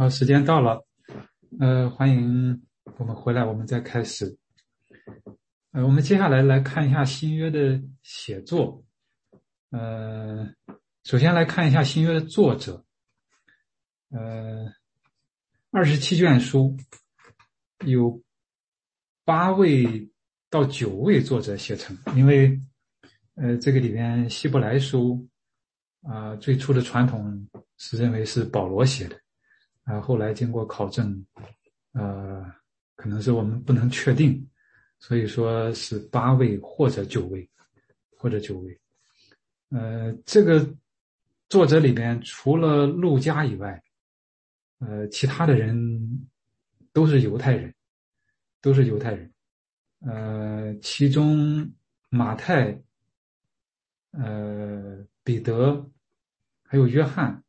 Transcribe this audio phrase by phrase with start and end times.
[0.00, 0.86] 好，时间到了，
[1.58, 2.62] 呃，欢迎
[2.98, 4.38] 我们回来，我们再开始。
[5.72, 8.84] 呃，我们接下来来看一下新约的写作。
[9.70, 10.48] 呃，
[11.02, 12.84] 首先来看一下新约的作者。
[14.10, 14.72] 呃，
[15.72, 16.76] 二十七卷书
[17.84, 18.22] 有
[19.24, 20.08] 八位
[20.48, 22.62] 到九位作者写成，因为
[23.34, 25.26] 呃，这个里边希伯来书
[26.02, 29.20] 啊，最初的传统是认为是保罗写的。
[29.88, 31.24] 啊，后来经过考证，
[31.92, 32.44] 呃，
[32.94, 34.46] 可能是我们不能确定，
[34.98, 37.48] 所以说是八位或者九位，
[38.18, 38.78] 或者九位。
[39.70, 40.74] 呃，这个
[41.48, 43.82] 作者里边除了陆家以外，
[44.80, 46.28] 呃，其他的人
[46.92, 47.74] 都是犹太人，
[48.60, 49.32] 都是犹太人。
[50.00, 51.72] 呃，其中
[52.10, 52.78] 马太、
[54.10, 55.90] 呃，彼得，
[56.62, 57.42] 还有约翰。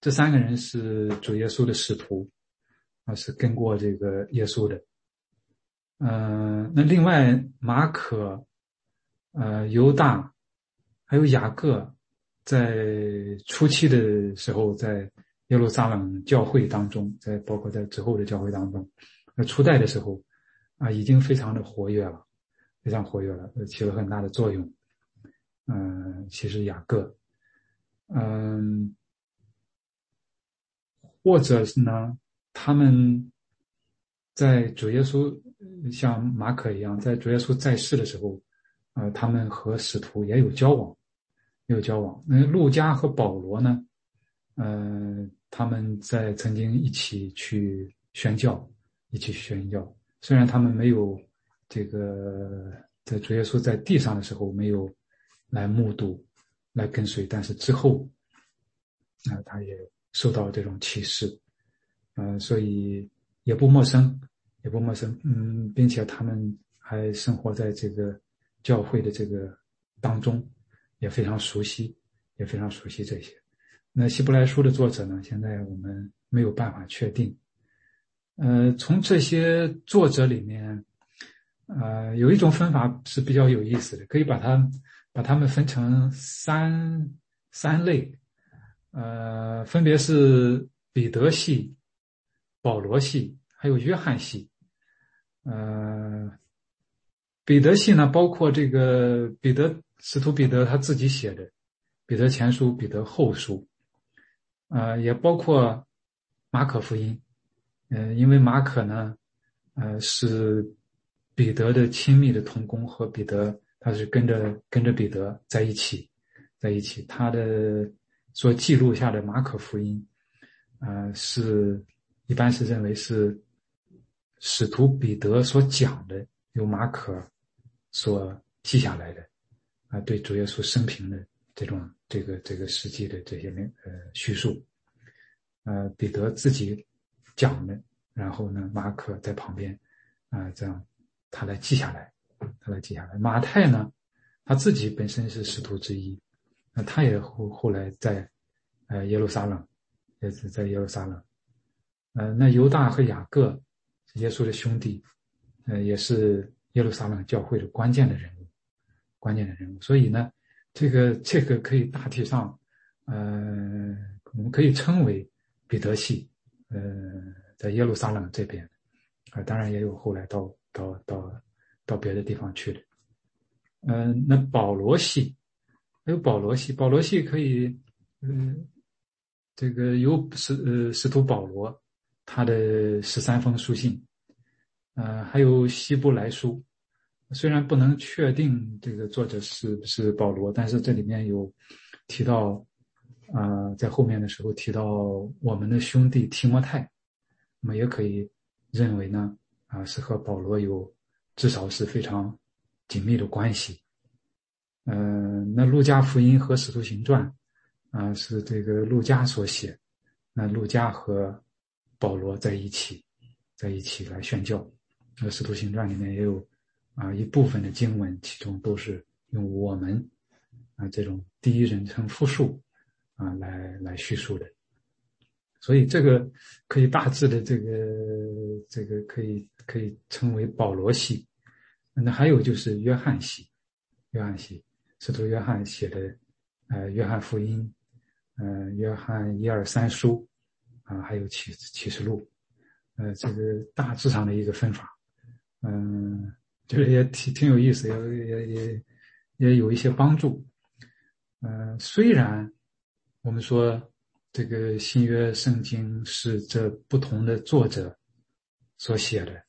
[0.00, 2.26] 这三个人是主耶稣的使徒，
[3.04, 4.82] 啊，是跟过这个耶稣的。
[5.98, 8.46] 嗯，那另外马可、
[9.32, 10.32] 呃犹大，
[11.04, 11.94] 还有雅各，
[12.46, 15.10] 在初期的时候，在
[15.48, 18.90] 耶路撒冷教会当中，在包括在之后的教会当中，
[19.34, 20.22] 那初代的时候，
[20.78, 22.24] 啊，已经非常的活跃了，
[22.82, 24.72] 非常活跃了，起了很大的作用。
[25.66, 27.14] 嗯，其实雅各，
[28.06, 28.96] 嗯。
[31.22, 32.16] 或者是呢，
[32.52, 33.30] 他们
[34.34, 35.38] 在主耶稣
[35.92, 38.40] 像马可一样，在主耶稣在世的时候，
[38.94, 40.96] 呃，他们和使徒也有交往，
[41.66, 42.24] 有交往。
[42.26, 43.84] 那路加和保罗呢，
[44.54, 48.66] 呃，他们在曾经一起去宣教，
[49.10, 49.94] 一起宣教。
[50.22, 51.20] 虽然他们没有
[51.68, 52.72] 这个
[53.04, 54.88] 在主耶稣在地上的时候没有
[55.50, 56.24] 来目睹、
[56.72, 58.08] 来跟随，但是之后，
[59.26, 59.76] 那他也。
[60.12, 61.26] 受到这种歧视，
[62.16, 63.08] 嗯，所以
[63.44, 64.20] 也不陌生，
[64.64, 68.18] 也不陌生，嗯，并且他们还生活在这个
[68.62, 69.56] 教会的这个
[70.00, 70.44] 当中，
[70.98, 71.96] 也非常熟悉，
[72.38, 73.32] 也非常熟悉这些。
[73.92, 75.20] 那希伯来书的作者呢？
[75.22, 77.36] 现在我们没有办法确定。
[78.36, 80.84] 呃，从这些作者里面，
[81.66, 84.68] 呃，有一种分法是比较有意思的，可以把它
[85.12, 87.08] 把他们分成三
[87.52, 88.12] 三类。
[88.92, 91.76] 呃，分别是彼得系、
[92.60, 94.48] 保罗系，还有约翰系。
[95.44, 96.28] 呃，
[97.44, 101.46] 彼得系呢，包括这个彼得使徒彼得他自己写的
[102.04, 103.64] 《彼得前书》《彼得后书》，
[104.76, 105.86] 呃，也包括
[106.50, 107.16] 马可福音。
[107.90, 109.16] 嗯，因为马可呢，
[109.74, 110.68] 呃，是
[111.36, 116.10] 彼得的亲密的同工，和彼得他是跟着跟着彼得在一起，
[116.58, 117.88] 在一起，他的。
[118.32, 120.06] 所记录下的马可福音，
[120.78, 121.84] 呃，是
[122.26, 123.38] 一般是认为是
[124.38, 127.20] 使徒彼得所讲的，由马可
[127.90, 129.28] 所记下来的，
[129.88, 133.50] 啊，对主耶稣生平的这种这个这个实际的这些
[133.84, 134.64] 呃叙述，
[135.64, 136.86] 呃，彼得自己
[137.34, 137.78] 讲的，
[138.14, 139.78] 然后呢，马可在旁边
[140.28, 140.86] 啊，这样
[141.30, 142.12] 他来记下来，
[142.60, 143.18] 他来记下来。
[143.18, 143.90] 马太呢，
[144.44, 146.18] 他自己本身是使徒之一。
[146.72, 148.30] 那他也后后来在，
[148.86, 149.66] 呃耶路撒冷，
[150.20, 151.22] 也是在耶路撒冷，
[152.14, 153.60] 呃那犹大和雅各，
[154.14, 155.02] 耶稣的兄弟，
[155.66, 158.46] 呃也是耶路撒冷教会的关键的人物，
[159.18, 159.80] 关键的人物。
[159.80, 160.30] 所以呢，
[160.72, 162.56] 这个这个可以大体上，
[163.06, 163.96] 呃
[164.32, 165.28] 我们可以称为
[165.66, 166.30] 彼得系，
[166.68, 166.80] 呃
[167.56, 168.64] 在耶路撒冷这边，
[169.32, 171.42] 啊当然也有后来到到到
[171.84, 172.80] 到别的地方去的，
[173.88, 175.34] 嗯那保罗系。
[176.10, 177.74] 有保罗系，保罗系可以，
[178.20, 178.66] 嗯，
[179.56, 181.82] 这个有使呃使徒保罗
[182.26, 184.00] 他的十三封书信，
[184.94, 186.62] 呃，还有希伯来书，
[187.32, 191.52] 虽然不能确定这个作者是不是保罗，但是这里面有
[192.06, 192.64] 提到，
[193.32, 194.84] 啊，在后面的时候提到
[195.40, 196.88] 我们的兄弟提摩太，
[197.60, 198.28] 那么也可以
[198.70, 199.36] 认为呢，
[199.66, 200.92] 啊，是和保罗有
[201.36, 202.38] 至少是非常
[202.88, 203.80] 紧密的关系。
[204.92, 207.22] 嗯，那《路加福音》和《使徒行传》，
[207.98, 209.78] 啊，是这个路加所写。
[210.32, 211.40] 那路加和
[211.98, 213.04] 保罗在一起，
[213.54, 214.68] 在一起来宣教。
[215.20, 216.44] 那《使徒行传》里面也有
[216.94, 220.04] 啊一部分的经文，其中都是用我们
[220.74, 222.60] 啊这种第一人称复数
[223.14, 224.46] 啊来来叙述的。
[225.60, 226.28] 所以这个
[226.66, 227.70] 可以大致的这个
[228.68, 231.24] 这个可以可以称为保罗系。
[231.92, 233.46] 那还有就是约翰系，
[234.12, 234.64] 约翰系。
[235.00, 235.98] 使徒约翰写的，
[236.68, 237.74] 呃，《约翰福音》，
[238.44, 240.28] 呃，《约翰一二三书》，
[240.94, 242.30] 啊，还有启启示录，
[242.96, 244.88] 呃，这个大致上的一个分法，
[245.62, 246.30] 嗯，
[246.66, 248.84] 就是也挺挺有意思，也也也
[249.38, 250.46] 也有一些帮助。
[251.40, 252.52] 嗯，虽然
[253.22, 253.80] 我们说
[254.32, 257.98] 这个新约圣经是这不同的作者
[258.76, 259.42] 所写的，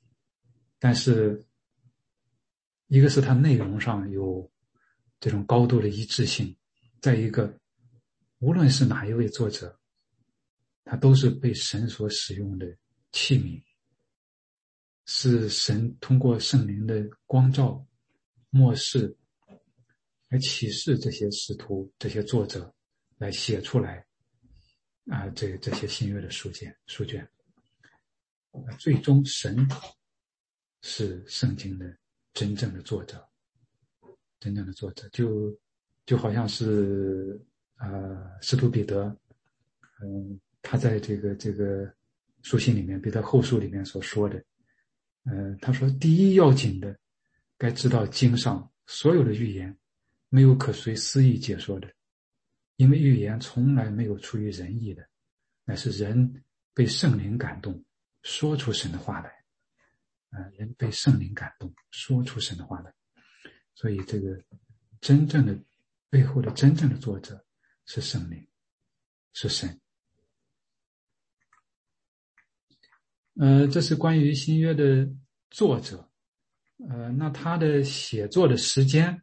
[0.80, 1.46] 但是
[2.88, 4.50] 一个是它内容上有
[5.22, 6.54] 这种高度的一致性，
[7.00, 7.58] 再一个，
[8.40, 9.80] 无论是哪一位作者。
[10.84, 12.66] 他都是被神所使用的
[13.12, 13.64] 器皿，
[15.06, 17.86] 是神通过圣灵的光照、
[18.50, 19.16] 漠视
[20.30, 22.74] 来启示这些使徒、这些作者
[23.18, 24.06] 来写出来
[25.06, 27.26] 啊，这这些新约的书卷书卷。
[28.80, 29.66] 最终，神
[30.82, 31.96] 是圣经的
[32.34, 33.31] 真正的作者，
[34.42, 35.58] 真正的作者就
[36.06, 37.40] 就好像是
[37.78, 39.16] 呃，使徒彼得，
[40.04, 40.38] 嗯。
[40.64, 41.92] 他在这个这个
[42.44, 44.40] 书信里面，彼得后书里面所说的，
[45.24, 46.96] 嗯，他说第一要紧的，
[47.58, 49.76] 该知道经上所有的预言，
[50.30, 51.92] 没有可随私意解说的，
[52.76, 55.04] 因为预言从来没有出于人意的，
[55.66, 56.44] 乃是人
[56.76, 57.84] 被圣灵感动，
[58.22, 59.30] 说出神的话来，
[60.30, 62.94] 啊，人被圣灵感动，说出神的话来，
[63.82, 64.40] 所以这个
[65.00, 65.58] 真正的
[66.08, 67.44] 背后的真正的作者
[67.88, 68.48] 是圣灵，
[69.34, 69.82] 是神。
[73.40, 75.10] 呃，这是关于新约的
[75.50, 76.08] 作者，
[76.88, 79.20] 呃，那他的写作的时间，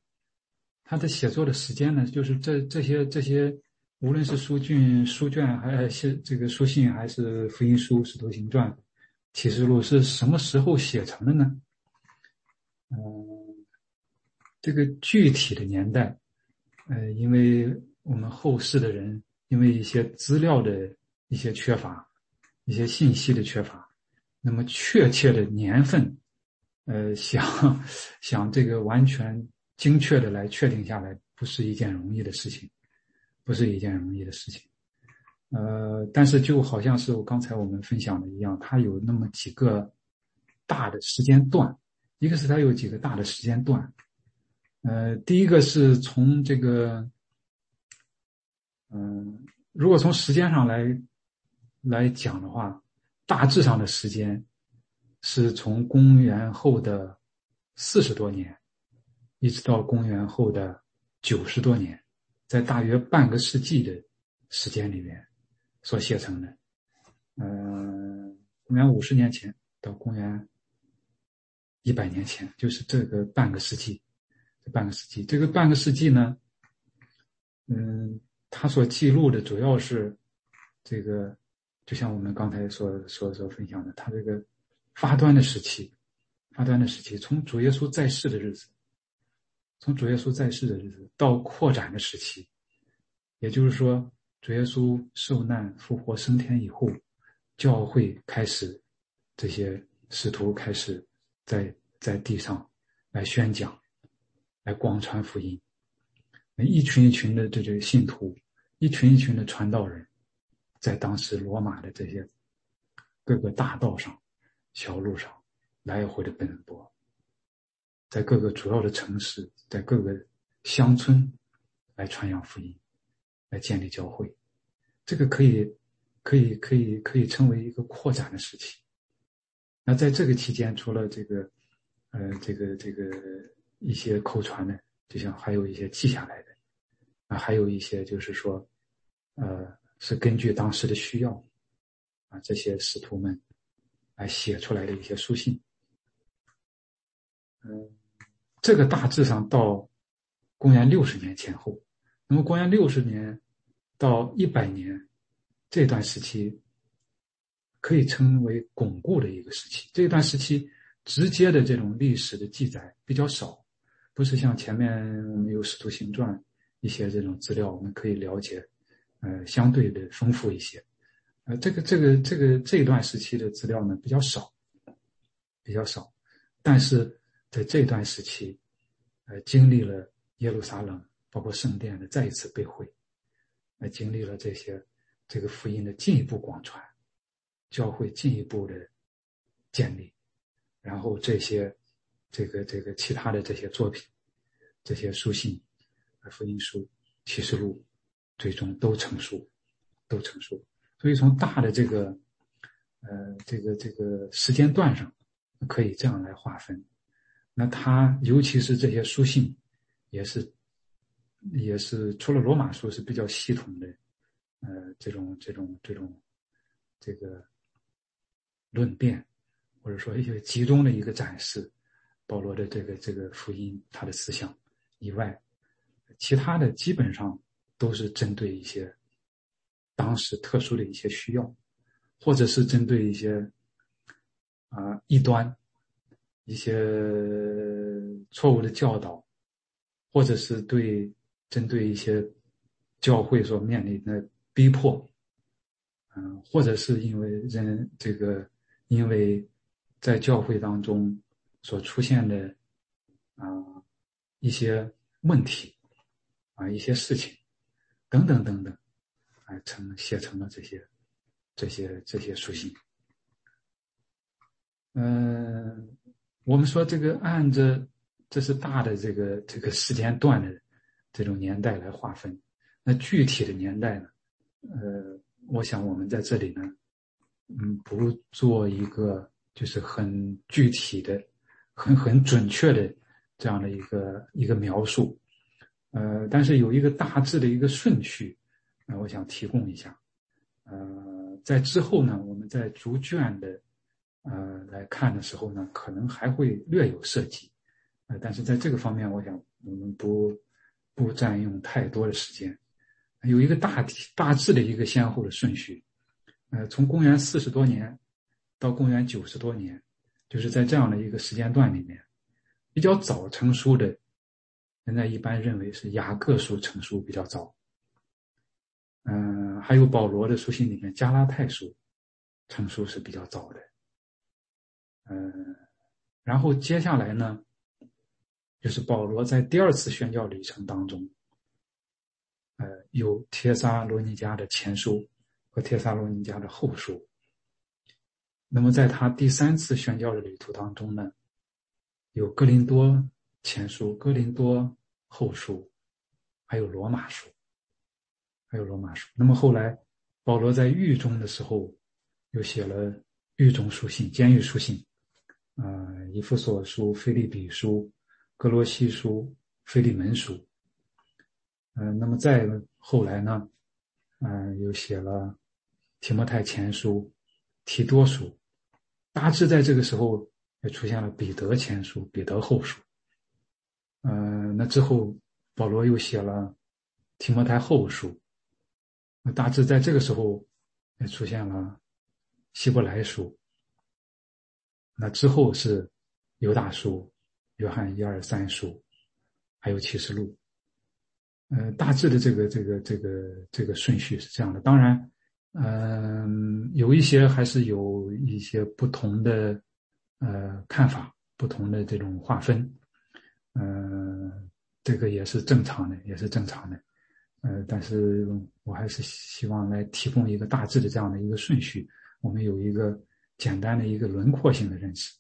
[0.82, 3.56] 他的写作的时间呢，就是这这些这些，
[4.00, 8.76] 无论是书卷书卷，还是这个书信，还是福音书、使徒行传、
[9.34, 11.44] 启示录，是什么时候写成的呢？
[12.90, 12.99] 嗯，
[14.60, 16.16] 这个具体的年代，
[16.88, 17.72] 呃，因为
[18.02, 20.93] 我们后世的人，因为一些资料的
[21.28, 22.06] 一些缺乏，
[22.64, 23.87] 一些信息的缺乏。
[24.40, 26.16] 那么确切的年份，
[26.84, 27.84] 呃，想
[28.20, 29.46] 想这个完全
[29.76, 32.69] 精确的来确定下来，不是一件容易的事情，
[33.44, 34.62] 不是一件容易的事情。
[35.50, 39.93] 呃，但是就好像是我刚才我们分享的一样，它有那么几个
[40.66, 41.76] 大的时间段，
[42.19, 43.93] 一个是它有几个大的时间段，
[44.83, 47.09] 呃，第一个是从这个，
[48.91, 51.01] 嗯，如果从时间上来
[51.83, 52.83] 来讲的话。
[53.29, 54.43] 大致上的时间，
[55.21, 57.15] 是从公元后的
[57.77, 58.59] 四十多年，
[59.41, 60.83] 一直到公元后的
[61.21, 62.03] 九十多年，
[62.47, 64.03] 在大约半个世纪的
[64.49, 65.23] 时间里面
[65.83, 66.57] 所写成的。
[67.37, 68.35] 嗯，
[68.65, 70.49] 公元五十年前到公元
[71.83, 74.01] 一百年前，就是这个半个世纪。
[74.69, 76.37] 半个世纪，这个半个世纪呢，
[77.67, 78.20] 嗯，
[78.50, 80.17] 他所记录的主要是
[80.85, 81.37] 这个。
[81.87, 84.44] 就像我们刚才所所所分享的，他这个
[84.94, 85.91] 发端的时期，
[86.50, 88.69] 发端的时期，从主耶稣在世的日子，
[89.81, 92.47] 从主耶稣在世的日子到扩展的时期，
[93.38, 94.06] 也就是说，
[94.43, 96.93] 主耶稣受难、复活、升天以后，
[97.56, 98.79] 教会开始，
[99.35, 101.03] 这些使徒开始
[101.47, 102.70] 在在地上
[103.12, 103.78] 来宣讲，
[104.69, 105.59] 来广传福音，
[106.55, 108.37] 那一群一群的这些信徒，
[108.81, 110.06] 一群一群的传道人。
[110.79, 112.29] 在当时罗马的这些
[113.25, 114.17] 各个大道上、
[114.75, 115.32] 小路上
[115.84, 116.93] 来回的奔波，
[118.10, 120.15] 在各个主要的城市，在各个
[120.65, 121.32] 乡村
[121.94, 122.79] 来传扬福音，
[123.48, 124.31] 来建立教会，
[125.06, 125.67] 这个可以、
[126.22, 128.77] 可以、可以、可以称为一个扩展的时期。
[129.82, 131.51] 那在这个期间，除了这个，
[132.10, 133.10] 呃，这个、这个
[133.79, 136.49] 一些口传的，就像还有一些记下来的，
[137.27, 138.69] 啊，还有一些就是说，
[139.35, 139.77] 呃。
[140.01, 141.44] 是根据当时的需要，
[142.29, 143.37] 啊，这些使徒们
[144.15, 145.61] 来写出来的一些书信。
[147.65, 147.91] 嗯，
[148.63, 149.91] 这个大致上到
[150.56, 151.77] 公元六十年前后，
[152.29, 153.41] 那么公元六十年
[153.97, 155.08] 到一百年
[155.69, 156.56] 这段时期，
[157.81, 159.91] 可以称为巩固的一个时期。
[159.93, 160.70] 这段时期
[161.05, 163.61] 直接的这种历史的记载比较少，
[164.19, 164.91] 不是像前面
[165.31, 166.34] 我们有《使徒行传》
[166.81, 168.69] 一些这种资料，我们可以了解。
[169.20, 170.84] 呃，相对的丰富一些，
[171.44, 174.53] 呃，这个这个这个这段时期的资料呢比较少，
[175.63, 176.13] 比较少，
[176.63, 178.58] 但是在这段时期，
[179.27, 182.93] 呃，经历了耶路撒冷包括圣殿的再一次被毁，
[183.79, 184.84] 呃，经历了这些
[185.29, 186.82] 这个福音的进一步广传，
[187.70, 188.75] 教会进一步的
[189.70, 190.13] 建立，
[190.81, 191.72] 然后这些
[192.31, 194.03] 这个这个其他的这些作品，
[194.85, 195.61] 这些书信，
[196.31, 196.89] 福音书、
[197.25, 197.85] 启示录。
[198.41, 199.51] 最终都成书，
[200.06, 200.65] 都成书。
[200.97, 202.17] 所以从大的这个，
[203.01, 205.13] 呃，这个这个时间段上，
[205.67, 206.85] 可以这样来划分。
[207.53, 209.53] 那它尤其是这些书信，
[210.11, 210.49] 也是，
[211.53, 213.89] 也是除了罗马书是比较系统的，
[214.61, 216.08] 呃，这种这种这种，
[217.01, 217.44] 这个
[218.70, 219.27] 论辩，
[219.82, 221.69] 或者说一些集中的一个展示，
[222.29, 224.56] 保罗的这个这个福音他的思想
[225.01, 225.37] 以外，
[226.19, 227.37] 其他的基本上
[227.77, 228.94] 都是针对一些
[229.97, 231.56] 当时特殊的一些需要，
[232.20, 233.51] 或者是针对一些
[234.69, 235.53] 啊异端。
[236.51, 236.73] 一些
[238.31, 239.23] 错误的教导，
[240.11, 241.13] 或者是对
[241.51, 242.27] 针对一些
[243.03, 245.06] 教会所面临的逼迫，
[246.17, 248.49] 嗯，或者是因为人这个
[248.87, 249.47] 因为
[250.01, 251.15] 在教会当中
[251.69, 252.34] 所出现的
[253.34, 253.44] 啊
[254.39, 255.77] 一些问题
[256.55, 257.31] 啊一些事情
[258.08, 258.72] 等等等等，
[259.44, 260.82] 啊成写成了这些
[261.55, 262.75] 这些这些书信，
[264.94, 265.94] 嗯。
[266.44, 267.87] 我们说这个按着
[268.31, 270.58] 这是大的这个这个时间段的
[271.13, 272.41] 这种年代来划分，
[272.82, 274.08] 那具体的年代呢？
[274.70, 276.63] 呃，我想我们在这里呢，
[277.48, 281.22] 嗯，不做一个就是很具体的、
[281.79, 282.93] 很很准确的
[283.39, 285.17] 这样的一个一个描述，
[285.93, 288.37] 呃，但是有一个大致的一个顺序，
[288.85, 289.97] 那我想提供一下。
[290.65, 293.61] 呃，在之后呢，我们在逐卷的。
[294.23, 297.51] 呃，来看的时候呢，可能还会略有涉及，
[298.08, 300.37] 呃，但是在这个方面，我想我们不
[300.94, 302.58] 不占用太多的时间，
[303.23, 305.82] 有一个大体大致的一个先后的顺序，
[306.51, 307.99] 呃，从公元四十多年
[308.58, 309.81] 到公元九十多年，
[310.29, 312.03] 就是在这样的一个时间段里面，
[312.73, 313.99] 比较早成书的，
[314.85, 317.55] 现在一般认为是雅各书成书比较早，
[319.05, 321.75] 嗯，还有保罗的书信里面加拉太书
[322.49, 323.61] 成书是比较早的。
[325.05, 325.56] 嗯，
[326.23, 327.43] 然后接下来呢，
[328.61, 331.08] 就是保罗在第二次宣教旅程当中，
[332.58, 335.08] 呃，有帖撒罗尼迦的前书
[335.49, 337.03] 和帖撒罗尼迦的后书。
[338.48, 341.12] 那么在他第三次宣教的旅途当中呢，
[342.12, 343.02] 有哥林多
[343.43, 344.76] 前书、哥林多
[345.06, 345.70] 后书，
[346.46, 347.28] 还有罗马书，
[348.48, 349.08] 还有罗马书。
[349.14, 349.78] 那么后来
[350.24, 351.72] 保罗在狱中的时候，
[352.31, 352.93] 又写了
[353.36, 354.84] 狱中书信、监狱书信。
[355.56, 357.90] 啊，以弗所书、腓利比书、
[358.36, 360.38] 格罗西书、腓利门书，
[361.74, 363.50] 嗯，那么再后来呢，
[364.20, 365.36] 嗯，又写了
[366.00, 367.12] 提摩太前书、
[367.69, 368.34] 提多书，
[369.13, 370.27] 大致在这个时候
[370.63, 372.81] 也出现了彼得前书、彼得后书，
[374.05, 375.15] 嗯，那之后
[375.55, 376.56] 保罗又写了
[377.19, 378.19] 提摩太后书，
[379.20, 380.43] 那大致在这个时候
[380.96, 381.79] 也出现了
[382.55, 383.39] 希伯来书。
[384.94, 385.87] 那之后是
[386.39, 387.13] 犹大书、
[387.56, 388.82] 约翰一二三书，
[389.58, 390.34] 还有启示录。
[391.51, 394.58] 呃，大致的这个这个这个这个顺序是这样的。
[394.58, 395.13] 当然，
[395.52, 399.60] 嗯，有一些还是有一些不同的
[400.20, 402.69] 呃看法，不同的这种划分。
[403.55, 404.31] 嗯，
[404.84, 406.81] 这个也是正常的，也是正常的。
[407.43, 408.26] 呃，但是
[408.64, 411.88] 我还是希望来提供一个大致的这样的一个顺序，
[412.20, 412.98] 我们有一个。
[413.38, 415.14] 简单的一个轮廓性的认识，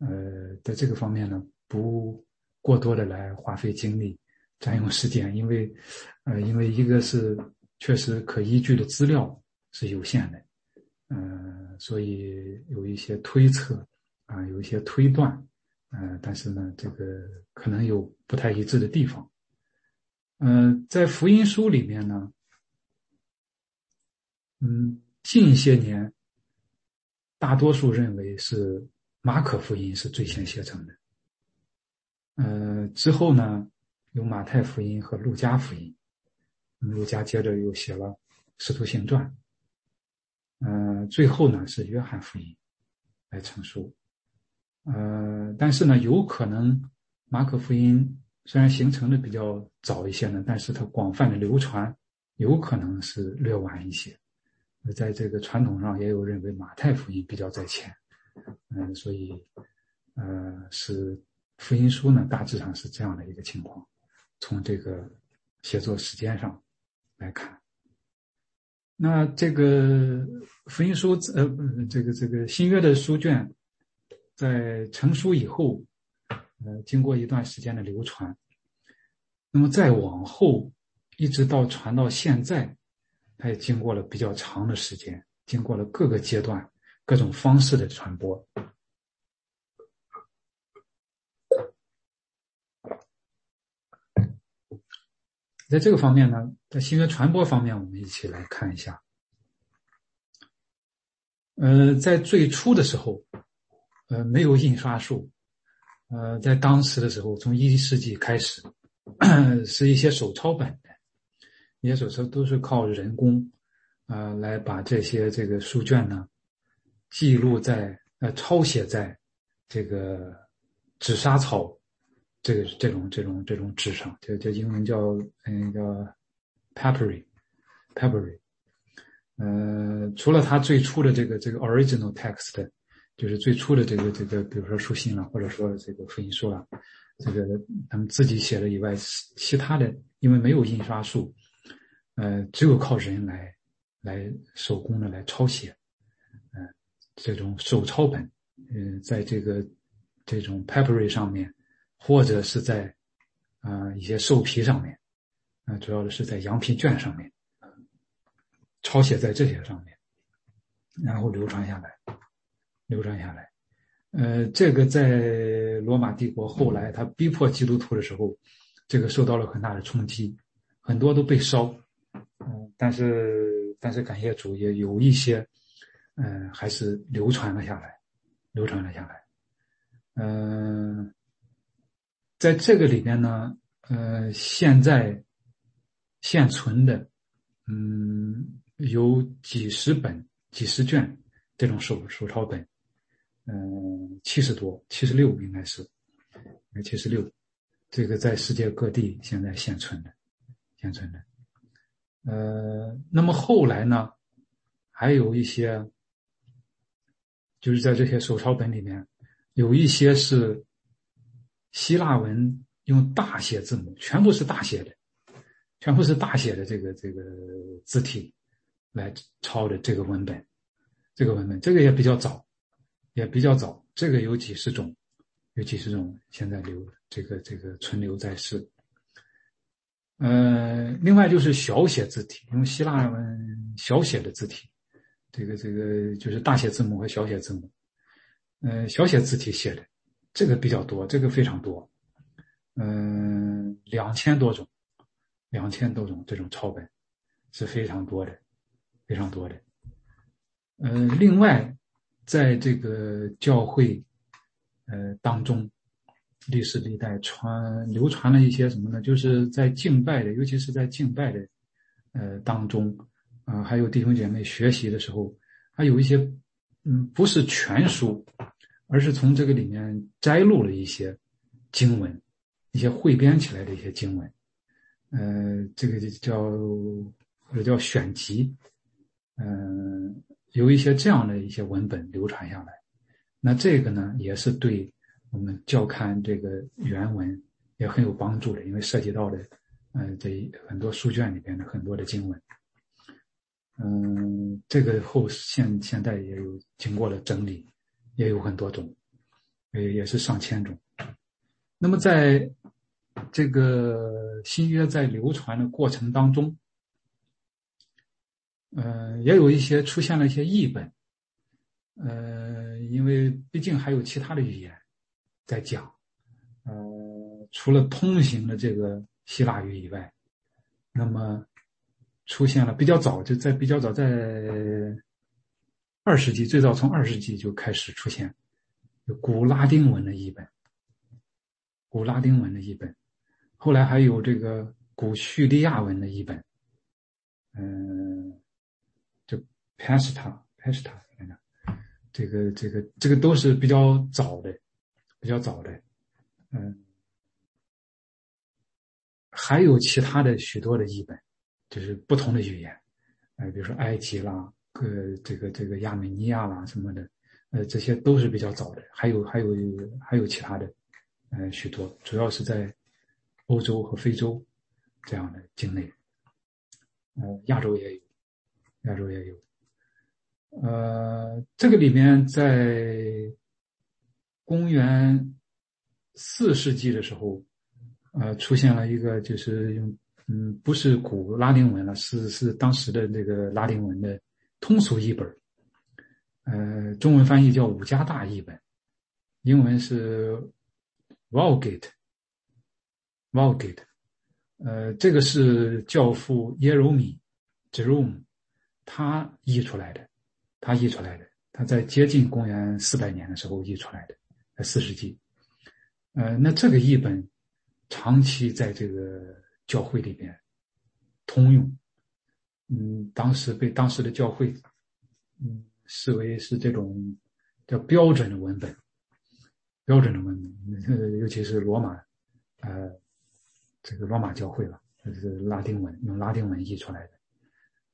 [0.00, 2.20] 呃，在这个方面呢，不
[2.60, 4.18] 过多的来花费精力、
[4.58, 5.72] 占用时间，因为，
[6.24, 7.38] 呃，因为一个是
[7.78, 9.40] 确实可依据的资料
[9.72, 10.44] 是有限的，
[11.08, 13.86] 嗯，所以有一些推测
[14.26, 15.46] 啊，有一些推断，
[15.90, 17.04] 嗯，但是呢，这个
[17.52, 19.30] 可能有不太一致的地方，
[20.38, 22.32] 嗯，在福音书里面呢，
[24.60, 26.12] 嗯，近些年。
[27.38, 28.86] 大多数认为是
[29.22, 30.94] 马可福音是最先写成的，
[32.34, 33.66] 呃，之后呢
[34.10, 35.96] 有马太福音和路加福音，
[36.80, 38.14] 路加接着又写了
[38.58, 39.34] 使徒行传，
[40.60, 42.56] 呃，最后呢是约翰福音
[43.30, 43.94] 来成书，
[44.84, 46.80] 呃，但是呢有可能
[47.26, 51.94] 马可福音虽然形成的比较早一些呢，但是它广泛的流传
[52.36, 54.16] 有可能是略晚一些。
[54.96, 57.94] 在这个传统上，也有认为马太福音比较在前，
[58.70, 59.30] 嗯，所以，
[60.14, 61.22] 呃，是
[61.58, 63.86] 福音书呢，大致上是这样的一个情况。
[64.40, 65.06] 从这个
[65.60, 66.58] 写作时间上
[67.18, 67.59] 来看，
[69.02, 70.22] 那这个
[70.66, 71.48] 福音书，呃，
[71.88, 73.50] 这个这个新约的书卷，
[74.34, 75.82] 在成书以后，
[76.28, 78.36] 呃，经过一段时间的流传，
[79.50, 80.70] 那么再往后，
[81.16, 82.76] 一直到传到现在。
[83.38, 86.70] 它也经过了比较长的时间，经过了各个阶段、
[87.06, 88.46] 各种方式的传播。
[95.70, 99.00] 在这个方面呢，在新约传播方面，我们一起来看一下。
[101.54, 103.22] 呃，在最初的时候，
[104.08, 105.30] 呃，没有印刷术，
[106.08, 108.60] 呃，在当时的时候，从一世纪开始，
[109.64, 110.90] 是一些手抄本的，
[111.82, 113.48] 一些手抄都是靠人工，
[114.08, 116.26] 呃，来把这些这个书卷呢，
[117.10, 119.16] 记录在呃抄写在
[119.68, 120.36] 这个
[120.98, 121.79] 纸莎草。
[122.42, 124.98] 这个这种这种这种纸上，叫叫英文叫
[125.44, 125.80] 嗯叫
[126.74, 128.38] papery，papery，
[129.36, 132.66] 呃，除了他最初的这个这个 original text，
[133.18, 136.66] 就是最初的这个这个，比如说书信了，或者说这个复印书了，
[137.18, 137.46] 这个
[137.90, 138.94] 他们自己写的以外，
[139.36, 141.34] 其他的因为没有印刷术，
[142.14, 143.54] 呃，只有靠人来
[144.00, 145.76] 来手工的来抄写，
[146.54, 146.66] 嗯，
[147.16, 148.22] 这种手抄本，
[148.74, 149.62] 嗯，在这个
[150.24, 151.52] 这种 papery 上面。
[152.02, 152.92] 或者是在，
[153.60, 154.98] 啊一些兽皮上面，
[155.66, 157.30] 啊主要的是在羊皮卷上面，
[158.82, 159.94] 抄写在这些上面，
[161.04, 161.94] 然后流传下来，
[162.86, 163.50] 流传下来，
[164.12, 168.34] 呃，这个在罗马帝国后来他逼迫基督徒的时候，
[168.88, 170.34] 这个受到了很大的冲击，
[170.80, 171.66] 很多都被烧，
[172.38, 175.46] 嗯，但是但是感谢主也有一些，
[176.14, 177.94] 嗯，还是流传了下来，
[178.52, 179.22] 流传了下来，
[180.14, 181.12] 嗯。
[182.40, 185.22] 在这个里边呢，呃，现在
[186.22, 187.06] 现存的，
[187.66, 191.18] 嗯，有几十本、几十卷
[191.58, 192.66] 这种手手抄本，
[193.44, 195.86] 嗯，七十多，七十六应该是，
[196.82, 197.30] 七十六，
[197.90, 200.10] 这个在世界各地现在现存的，
[200.76, 201.22] 现存的，
[202.24, 204.10] 呃，那么后来呢，
[204.90, 205.86] 还有一些，
[207.60, 209.06] 就是在这些手抄本里面，
[209.52, 210.64] 有一些是。
[211.72, 214.92] 希腊文用大写字母，全部是大写的，
[215.80, 217.22] 全部是大写的这个这个
[217.84, 218.32] 字体
[218.92, 220.44] 来抄的这个文本，
[221.14, 222.44] 这个文本这个也比较早，
[223.12, 224.94] 也比较早，这个有几十种，
[225.54, 228.68] 有几十种现在留这个这个存留在世。
[230.18, 234.68] 呃，另外就是小写字体，用希腊文小写的字体，
[235.32, 237.70] 这个这个就是大写字母和小写字母，
[238.60, 239.86] 呃，小写字体写的。
[240.32, 241.88] 这个比较多，这个非常多，
[242.76, 244.66] 嗯，两千多种，
[245.50, 246.88] 两千多种这种抄本
[247.52, 248.38] 是非常多的，
[249.06, 249.60] 非常多的。
[250.78, 251.76] 嗯，另外，
[252.24, 254.02] 在这个教会
[254.86, 255.68] 呃当中，
[256.46, 259.02] 历史历代传流传了一些什么呢？
[259.02, 261.46] 就是在敬拜的，尤其是在敬拜的
[262.12, 262.96] 呃当中
[263.44, 265.34] 啊，还有弟兄姐妹学习的时候，
[265.72, 266.16] 还有一些
[266.84, 268.24] 嗯，不是全书。
[268.92, 271.16] 而是从这个里面摘录了一些
[271.70, 272.20] 经文，
[272.72, 274.32] 一些汇编起来的一些经文，
[275.10, 276.40] 呃，这个就叫
[277.38, 278.52] 或者叫选集，
[279.36, 280.20] 嗯，
[280.54, 282.72] 有一些这样的一些文本流传下来。
[283.38, 284.92] 那这个呢，也是对
[285.30, 287.40] 我们教看这个原文
[287.76, 289.38] 也很有帮助的，因为涉及到的，
[289.92, 292.42] 嗯，这很多书卷里边的很多的经文，
[293.78, 297.64] 嗯，这个后现现在也有经过了整理。
[298.20, 298.94] 也有很多种，
[299.72, 300.78] 也也是上千种。
[301.78, 302.50] 那么在
[303.32, 306.54] 这个新约在流传的过程当中，
[308.76, 310.92] 呃，也有一些出现了一些译本，
[311.94, 314.70] 呃，因为毕竟还有其他的语言
[315.46, 315.90] 在讲，
[316.64, 320.12] 呃，除了通行的这个希腊语以外，
[320.92, 321.42] 那么
[322.26, 324.04] 出现了比较早，就在比较早在。
[326.02, 328.34] 二世纪最早从二世纪就开始出现
[329.20, 330.48] 古拉丁文的译本，
[331.88, 332.94] 古拉丁文的译本，
[333.56, 336.42] 后来还有这个古叙利亚文的译本，
[337.52, 338.40] 嗯，
[339.26, 339.36] 就
[339.76, 340.92] Pasta Pasta
[342.12, 344.58] 这个这个这个都是比较早的，
[345.20, 345.82] 比较早的，
[346.50, 346.84] 嗯，
[349.30, 351.20] 还有其他的许多的译本，
[351.68, 352.80] 就是不同的语言，
[353.36, 354.52] 呃，比如说埃及啦。
[354.74, 357.08] 呃，这个这个亚美尼亚啦什么的，
[357.50, 359.46] 呃，这些都是比较早的，还有还有
[360.00, 360.72] 还有其他的，
[361.30, 362.72] 呃，许多，主要是在
[363.46, 364.42] 欧洲和非洲
[365.02, 365.92] 这样的境内，
[367.16, 368.00] 呃，亚洲也有，
[368.82, 369.34] 亚洲也有，
[370.62, 373.04] 呃，这个里面在
[374.44, 375.34] 公元
[376.14, 377.42] 四世纪的时候，
[378.12, 384.20] 呃，出现了一个就是用嗯，不是古拉丁文了，是是当时的那个拉丁文的
[384.60, 385.36] 通俗译本，
[386.44, 388.58] 呃，中文翻译叫五加大译本，
[389.42, 390.38] 英文是
[391.30, 393.78] Vulgate，Vulgate，
[394.58, 397.18] 呃，这个是教父耶柔米
[397.72, 398.22] Jerome
[398.84, 400.08] 他译出来的，
[400.60, 404.14] 他译出来的，他在接近公元四百年的时候译出来的，
[404.56, 405.18] 在四世纪，
[406.12, 407.28] 呃，那这个译本
[407.88, 409.40] 长期在这个。
[409.70, 410.36] 教会里边
[411.26, 411.78] 通用，
[412.70, 414.54] 嗯，当时被当时的教会，
[415.40, 417.16] 嗯，视为是这种
[417.66, 418.74] 叫标准的文本，
[419.84, 420.54] 标准的文
[420.86, 421.94] 本，尤其是罗马，
[422.60, 422.90] 呃，
[423.82, 424.80] 这个罗马教会了，
[425.14, 427.12] 是拉丁文，用拉丁文译出来的，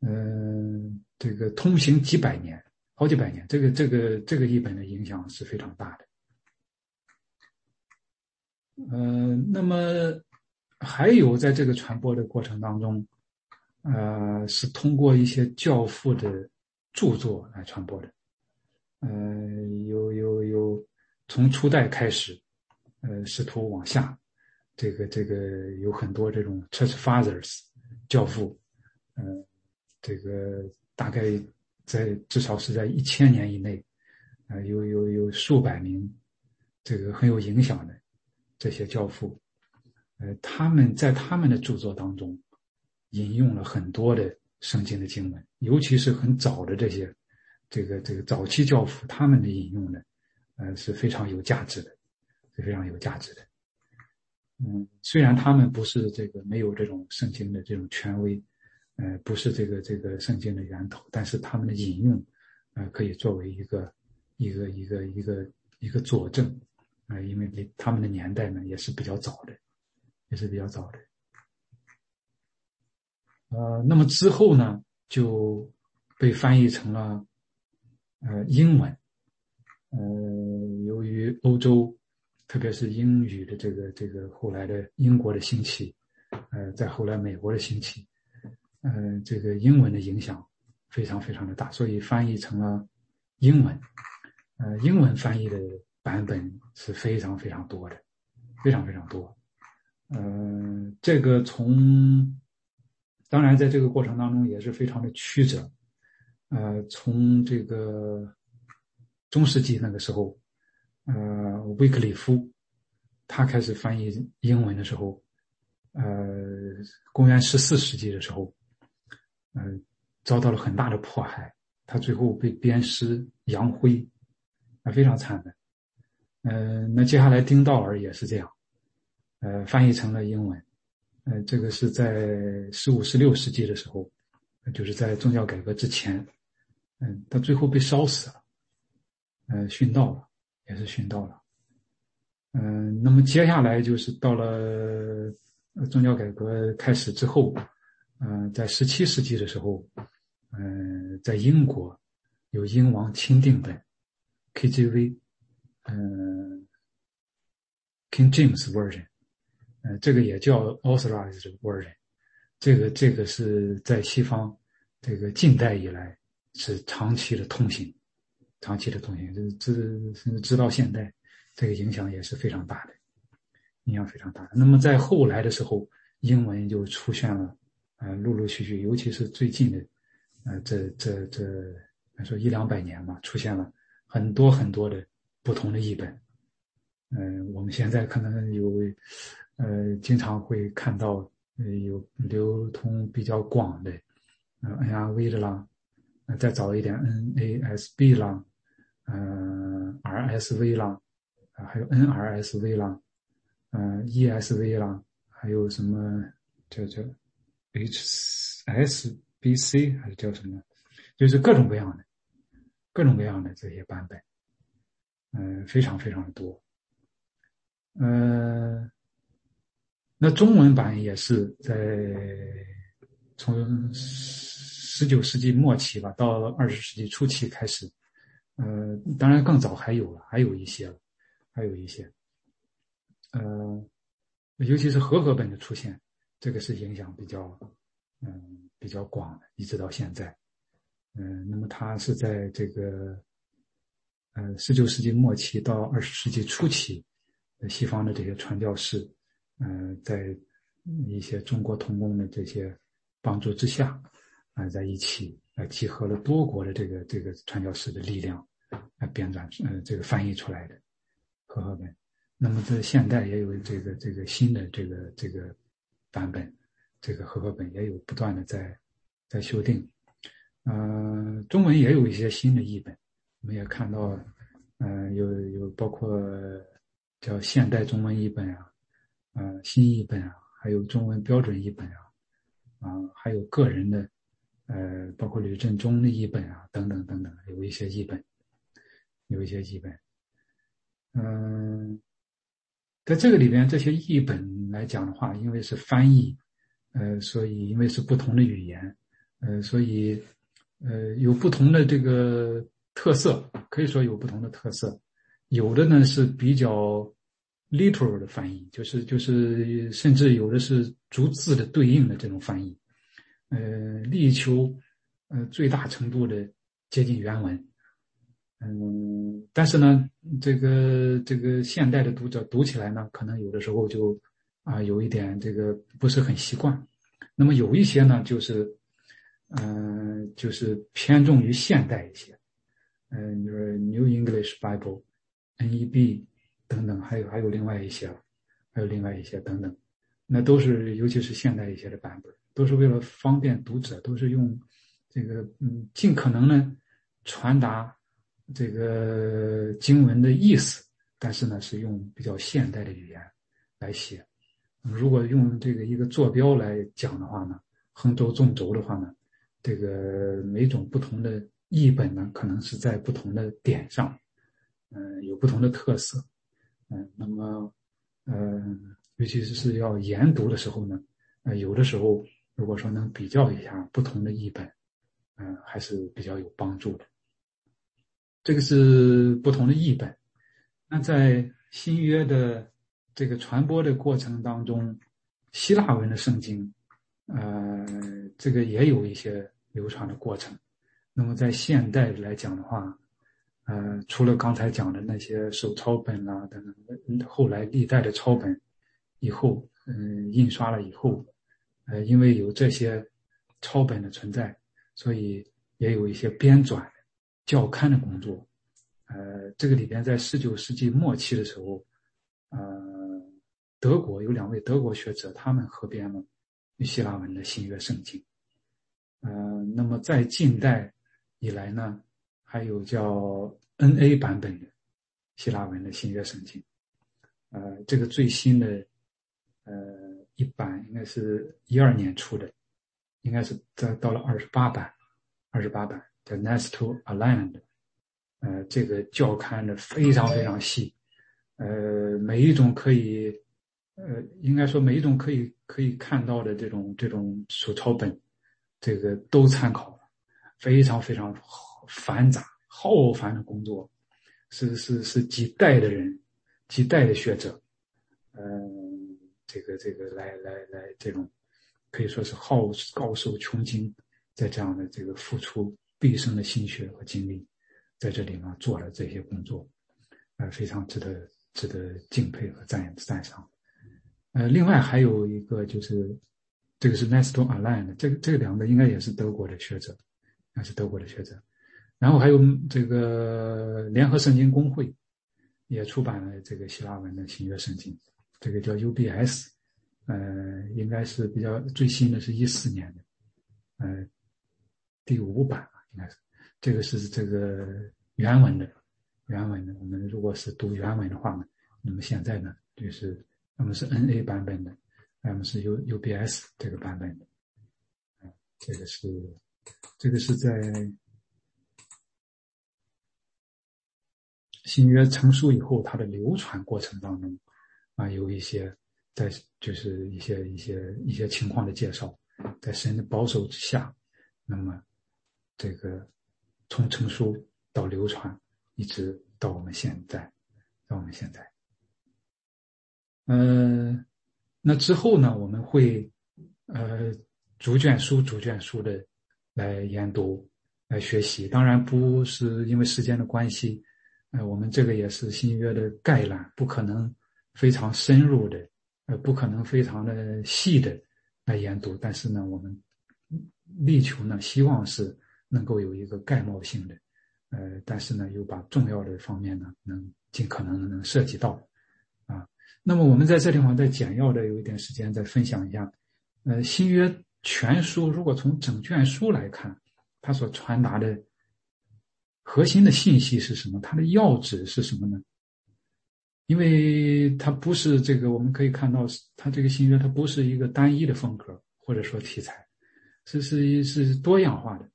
[0.01, 2.63] 嗯，这个通行几百年，
[2.95, 6.07] 好几百年，这个这个这个译本的影响是非常大的，
[8.93, 10.21] 嗯，那么。
[10.79, 13.09] 还有，在这个传播的过程当中，
[13.95, 16.49] 呃，是通过一些教父的
[16.93, 18.13] 著作来传播的。
[19.01, 19.09] 呃，
[19.87, 20.87] 有有有，
[21.29, 22.41] 从初代开始，
[23.03, 24.19] 呃，试图往下，
[24.77, 27.61] 这个这个有很多这种 Church Fathers
[28.09, 28.59] 教父，
[29.15, 29.23] 呃，
[30.01, 31.23] 这个大概
[31.85, 33.85] 在至少是在一千年以内，
[34.49, 36.13] 啊，有有有数百名，
[36.83, 37.95] 这个很有影响的
[38.59, 39.39] 这些教父。
[40.19, 42.37] 呃，他们在他们的著作当中
[43.17, 44.23] 引用了很多的
[44.61, 47.13] 圣经的经文，尤其是很早的这些，
[47.71, 49.99] 这个这个早期教父他们的引用呢，
[50.57, 51.91] 呃是非常有价值的，
[52.55, 53.41] 是非常有价值的。
[54.59, 58.43] 嗯，虽然他们不是这个没有这种圣经的这种权威，
[58.97, 62.25] 呃，不是这个这个圣经的源头，但是他们的引用，
[62.75, 63.93] 呃，可以作为一个
[64.37, 66.47] 一个一个一个一个佐证，
[67.07, 69.57] 啊，因为他们的年代呢也是比较早的。
[70.29, 70.99] 也是比较早的，
[73.49, 75.71] 呃，那么之后呢，就
[76.19, 77.25] 被翻译成了
[78.21, 78.91] 呃英文，
[79.91, 79.99] 呃，
[80.85, 81.97] 由于欧洲，
[82.49, 85.95] 特别是英语的这个这个后来的英国的兴起，
[86.51, 88.07] 呃，在后来美国的兴起，
[88.83, 90.45] 呃，这个英文的影响
[90.89, 92.87] 非常非常的大，所以翻译成了
[93.39, 93.81] 英文，
[94.59, 95.59] 呃，英文翻译的
[96.03, 97.97] 版本是非常非常多的，
[98.65, 99.37] 非常非常多。
[100.09, 102.41] 呃，这个从
[103.29, 105.71] 当然在这个过程当中也是非常的曲折。
[106.49, 108.33] 呃，从这个
[109.31, 110.39] 中世纪那个时候，
[111.07, 112.49] 呃，威克里夫
[113.27, 115.21] 他开始翻译英文的时候，
[115.93, 116.05] 呃，
[117.13, 118.55] 公元十四世纪的时候，
[119.55, 119.83] 嗯，
[120.23, 121.53] 遭到了很大的迫害，
[121.85, 124.09] 他最后被鞭尸扬灰，
[124.85, 125.53] 啊，非常惨的。
[126.43, 128.49] 嗯，那接下来丁道尔也是这样。
[129.41, 130.65] 呃，翻译成了英文，
[131.27, 134.09] 呃，这个是在十五、十六世纪的时候，
[134.73, 136.25] 就是在宗教改革之前，
[137.01, 138.43] 嗯，他最后被烧死了，
[139.49, 140.29] 呃，殉道了，
[140.69, 141.43] 也是殉道了，
[142.53, 145.35] 嗯，那么接下来就是到了
[145.91, 147.53] 宗教改革开始之后，
[148.21, 149.85] 嗯，在十七世纪的时候，
[150.53, 152.01] 嗯，在英国
[152.51, 153.79] 有英王钦定本
[154.55, 155.19] KJV，
[155.89, 156.67] 嗯
[158.13, 159.07] ，King James Version。
[159.89, 161.95] 呃，这个也叫 authorized version，
[162.59, 164.53] 这个这个是在西方，
[165.01, 166.19] 这个近代以来
[166.55, 167.95] 是长期的通行，
[168.61, 171.13] 长期的通行，就是直甚至直到现代，
[171.55, 172.95] 这个影响也是非常大的，
[173.85, 174.51] 影响非常大的。
[174.57, 177.57] 那么在后来的时候，英文就出现了，
[177.99, 179.79] 呃，陆陆续续，尤其是最近的，
[180.47, 181.45] 呃，这这这，
[182.25, 183.73] 说一两百年嘛，出现了
[184.05, 185.07] 很多很多的
[185.45, 186.09] 不同的译本，
[187.11, 188.73] 嗯，我们现在可能有。
[189.57, 193.91] 呃，经常会看到呃有流通比较广的，
[194.61, 195.67] 呃 NRV 的啦，
[196.39, 196.95] 再早一点
[197.35, 198.45] NASB 啦，
[199.07, 199.15] 呃
[200.03, 201.01] RSV 啦，
[201.55, 203.01] 啊还有 NRSV 啦，
[203.71, 206.23] 呃 ESV 啦，还有什么
[206.69, 207.03] 叫叫
[207.73, 210.61] HSBC 还是叫什么，
[211.17, 212.05] 就是各种各样的，
[212.93, 214.21] 各种各样的这些版本，
[215.33, 216.63] 嗯，非常非常的多，
[217.95, 218.91] 呃。
[220.19, 221.75] 那中文版也是在
[223.37, 227.87] 从十九世纪末期吧，到二十世纪初期开始，
[228.57, 230.99] 呃，当然更早还有了，还有一些了，
[231.53, 232.11] 还有一些，
[233.33, 233.87] 呃，
[234.57, 236.01] 尤其是和合本的出现，
[236.41, 237.59] 这个是影响比较，
[238.23, 240.35] 嗯，比较广的，一直到现在，
[241.15, 243.23] 嗯，那么它是在这个，
[244.33, 247.05] 呃，十九世纪末期到二十世纪初期，
[247.69, 249.07] 西方的这些传教士。
[249.59, 250.37] 嗯，在
[251.09, 252.77] 一些中国同工的这些
[253.21, 254.01] 帮助之下，
[254.55, 258.47] 啊，在一起啊集合了多国的这个这个传教士的力量，
[258.99, 260.79] 来编撰呃这个翻译出来的
[261.47, 261.95] 和合本。
[262.39, 265.55] 那么在现代也有这个这个新的这个这个
[266.11, 266.55] 版本，
[267.01, 268.79] 这个和合本也有不断的在
[269.27, 269.89] 在修订。
[270.65, 272.97] 呃，中文也有一些新的译本，
[273.41, 274.19] 我们也看到，
[274.79, 276.21] 嗯，有有包括
[277.21, 278.71] 叫现代中文译本啊，
[279.37, 282.01] 呃，新译本啊，还有中文标准译本啊，
[282.81, 284.09] 啊，还有个人的，
[284.67, 288.25] 呃，包括吕振中的译本啊，等等等等，有一些译本，
[289.29, 289.97] 有一些译本，
[291.13, 292.01] 嗯，
[293.05, 296.37] 在这个里边，这些译本来讲的话，因为是翻译，
[296.95, 298.97] 呃，所以因为是不同的语言，
[299.41, 300.21] 呃，所以。
[300.85, 305.01] 呃，有不同的这个特色，可以说有不同的特色。
[305.49, 307.11] 有的呢是比较
[307.71, 312.77] literal 的翻译，就是就是甚至有的是逐字的对应的这种翻译，
[313.49, 314.75] 呃，力求
[315.29, 316.49] 呃最大程度的
[316.91, 317.69] 接近原文。
[318.61, 320.09] 嗯，但是呢，
[320.41, 324.19] 这个这个现代的读者读起来呢，可能有的时候就
[324.65, 326.87] 啊有一点这个不是很习惯。
[327.35, 328.75] 那么有一些呢，就是。
[329.49, 332.37] 嗯，就是偏重于现代一些，
[333.11, 335.05] 嗯，就是 New English Bible、
[335.59, 336.25] NEB
[336.69, 338.09] 等等，还有还有另外一些，
[338.73, 339.77] 还有另外一些等等，
[340.27, 344.59] 那都是尤其是现代一些的版本，都是为了方便读者，都是用
[345.09, 346.77] 这个嗯，尽可能呢
[347.25, 347.95] 传达
[348.55, 350.85] 这个经文的意思，
[351.19, 353.21] 但是呢是用比较现代的语言
[353.79, 354.25] 来写。
[354.83, 357.61] 如果用这个一个坐标来讲的话呢，
[357.93, 359.13] 横轴纵轴的话呢。
[359.63, 364.17] 这个每种不同的译本呢，可能是在不同的点上，
[364.91, 366.25] 嗯，有不同的特色，
[366.89, 367.73] 嗯，那么，
[368.27, 371.03] 嗯，尤其是要研读的时候呢，
[371.43, 374.71] 呃，有的时候如果说能比较一下不同的译本，
[375.37, 377.05] 嗯，还是比较有帮助的。
[378.43, 380.17] 这个是不同的译本。
[380.89, 382.71] 那在新约的
[383.15, 384.99] 这个传播的过程当中，
[385.53, 386.73] 希腊文的圣经，
[387.27, 387.87] 呃，
[388.39, 389.51] 这个也有一些。
[389.73, 390.59] 流传的过程，
[391.13, 392.99] 那么在现代来讲的话，
[393.67, 396.75] 呃，除了刚才讲的那些手抄本啊等
[397.19, 398.61] 等，后来历代的抄本
[399.19, 401.27] 以后，嗯，印刷了以后，
[401.87, 403.05] 呃，因为有这些
[403.61, 404.57] 抄本的存在，
[404.95, 405.45] 所以
[405.79, 406.85] 也有一些编纂
[407.45, 408.47] 教刊的工作。
[409.09, 411.85] 呃，这个里边在十九世纪末期的时候，
[412.51, 412.59] 呃，
[413.81, 416.25] 德国有两位德国学者，他们合编了
[416.81, 418.23] 希腊文的新约圣经。
[419.23, 419.31] 呃，
[419.75, 420.93] 那么在近代
[421.41, 422.01] 以来呢，
[422.57, 424.67] 还有叫 N.A 版本的
[425.37, 426.63] 希腊文的新约圣经，
[427.51, 428.83] 呃，这个最新的
[429.65, 429.75] 呃
[430.37, 432.51] 一版应该是一二年出的，
[433.21, 434.91] 应该是在到了二十八版，
[435.51, 437.61] 二十八版叫 nest to Aland，
[438.41, 440.95] 呃，这个教刊的非常非常细，
[441.57, 443.31] 呃，每一种可以，
[443.97, 448.19] 呃，应该说每一种可以可以看到的这种这种手抄本。
[448.81, 450.01] 这个都参考了，
[450.59, 453.91] 非常非常好繁杂浩繁的工作，
[454.51, 456.19] 是是是几代的人，
[456.69, 457.61] 几代的学者，
[458.33, 461.31] 嗯，这个这个来来来，这种
[461.91, 463.95] 可以说是耗高寿穷经，
[464.35, 467.47] 在这样的这个付出毕生的心血和精力，
[467.99, 469.69] 在这里呢做了这些工作，
[470.37, 473.49] 呃，非常值得值得敬佩和赞赞赏。
[474.33, 476.17] 呃，另外还有一个就是。
[476.79, 479.97] 这个是 Nestor Aland，这个这两个应该也是德国的学者，
[480.53, 481.43] 那是德国的学者。
[481.99, 484.95] 然后还有这个联合圣经公会
[485.69, 487.99] 也出版了这个希腊文的新约圣经，
[488.41, 489.49] 这个叫 UBS，
[490.07, 493.01] 呃，应该是比较最新的，是一四年的，
[493.79, 494.07] 呃，
[495.05, 496.17] 第五版应该是。
[496.61, 497.67] 这个是这个
[498.17, 498.71] 原文的，
[499.27, 499.75] 原文的。
[499.79, 501.45] 我们如果是读原文的话呢，
[501.83, 503.25] 那么现在呢，就是
[503.57, 504.77] 那么是 NA 版本的。
[505.23, 507.27] 那么是 U UBS 这个版本的，
[508.61, 509.09] 这个是，
[509.99, 510.61] 这个是在
[514.67, 517.39] 新约成书以后，它的流传过程当中，
[517.95, 518.71] 啊，有一些
[519.15, 522.15] 在就是一些一些一些情况的介绍，
[522.61, 523.95] 在神的保守之下，
[524.45, 524.83] 那么
[525.57, 526.07] 这个
[526.69, 527.35] 从成书
[527.73, 528.39] 到流传，
[528.75, 530.31] 一直到我们现在，
[530.87, 531.51] 到我们现在，
[533.27, 534.05] 嗯。
[534.69, 536.11] 那之后呢，我们会，
[536.67, 537.13] 呃，
[537.57, 539.01] 逐卷书、逐卷书的
[539.55, 540.45] 来研读、
[540.89, 541.47] 来学习。
[541.47, 543.81] 当然不是因为时间的关系，
[544.33, 547.15] 呃，我们这个也是新约的概览，不可能
[547.55, 548.69] 非常深入的
[549.07, 551.01] 呃，不可能非常的细的
[551.45, 552.83] 来研读，但是呢，我们
[553.79, 555.17] 力求呢，希望是
[555.49, 556.95] 能够有一个概貌性的，
[557.51, 561.61] 呃，但是呢，又把重要的方面呢，能尽可能的能涉及到，
[562.27, 562.47] 啊，
[562.83, 565.91] 那么我们在这地方再简要的有一点时间再分享一下，
[566.45, 567.13] 呃，新约
[567.43, 569.75] 全书如果从整卷书来看，
[570.21, 571.17] 它所传达的
[572.49, 573.81] 核心的信息是什么？
[573.81, 575.21] 它的要旨是什么呢？
[576.47, 579.05] 因为它不是这个，我们可以看到，
[579.37, 582.65] 它这个新约它不是一个单一的风格或者说题材，
[583.25, 584.89] 是是是多样化的。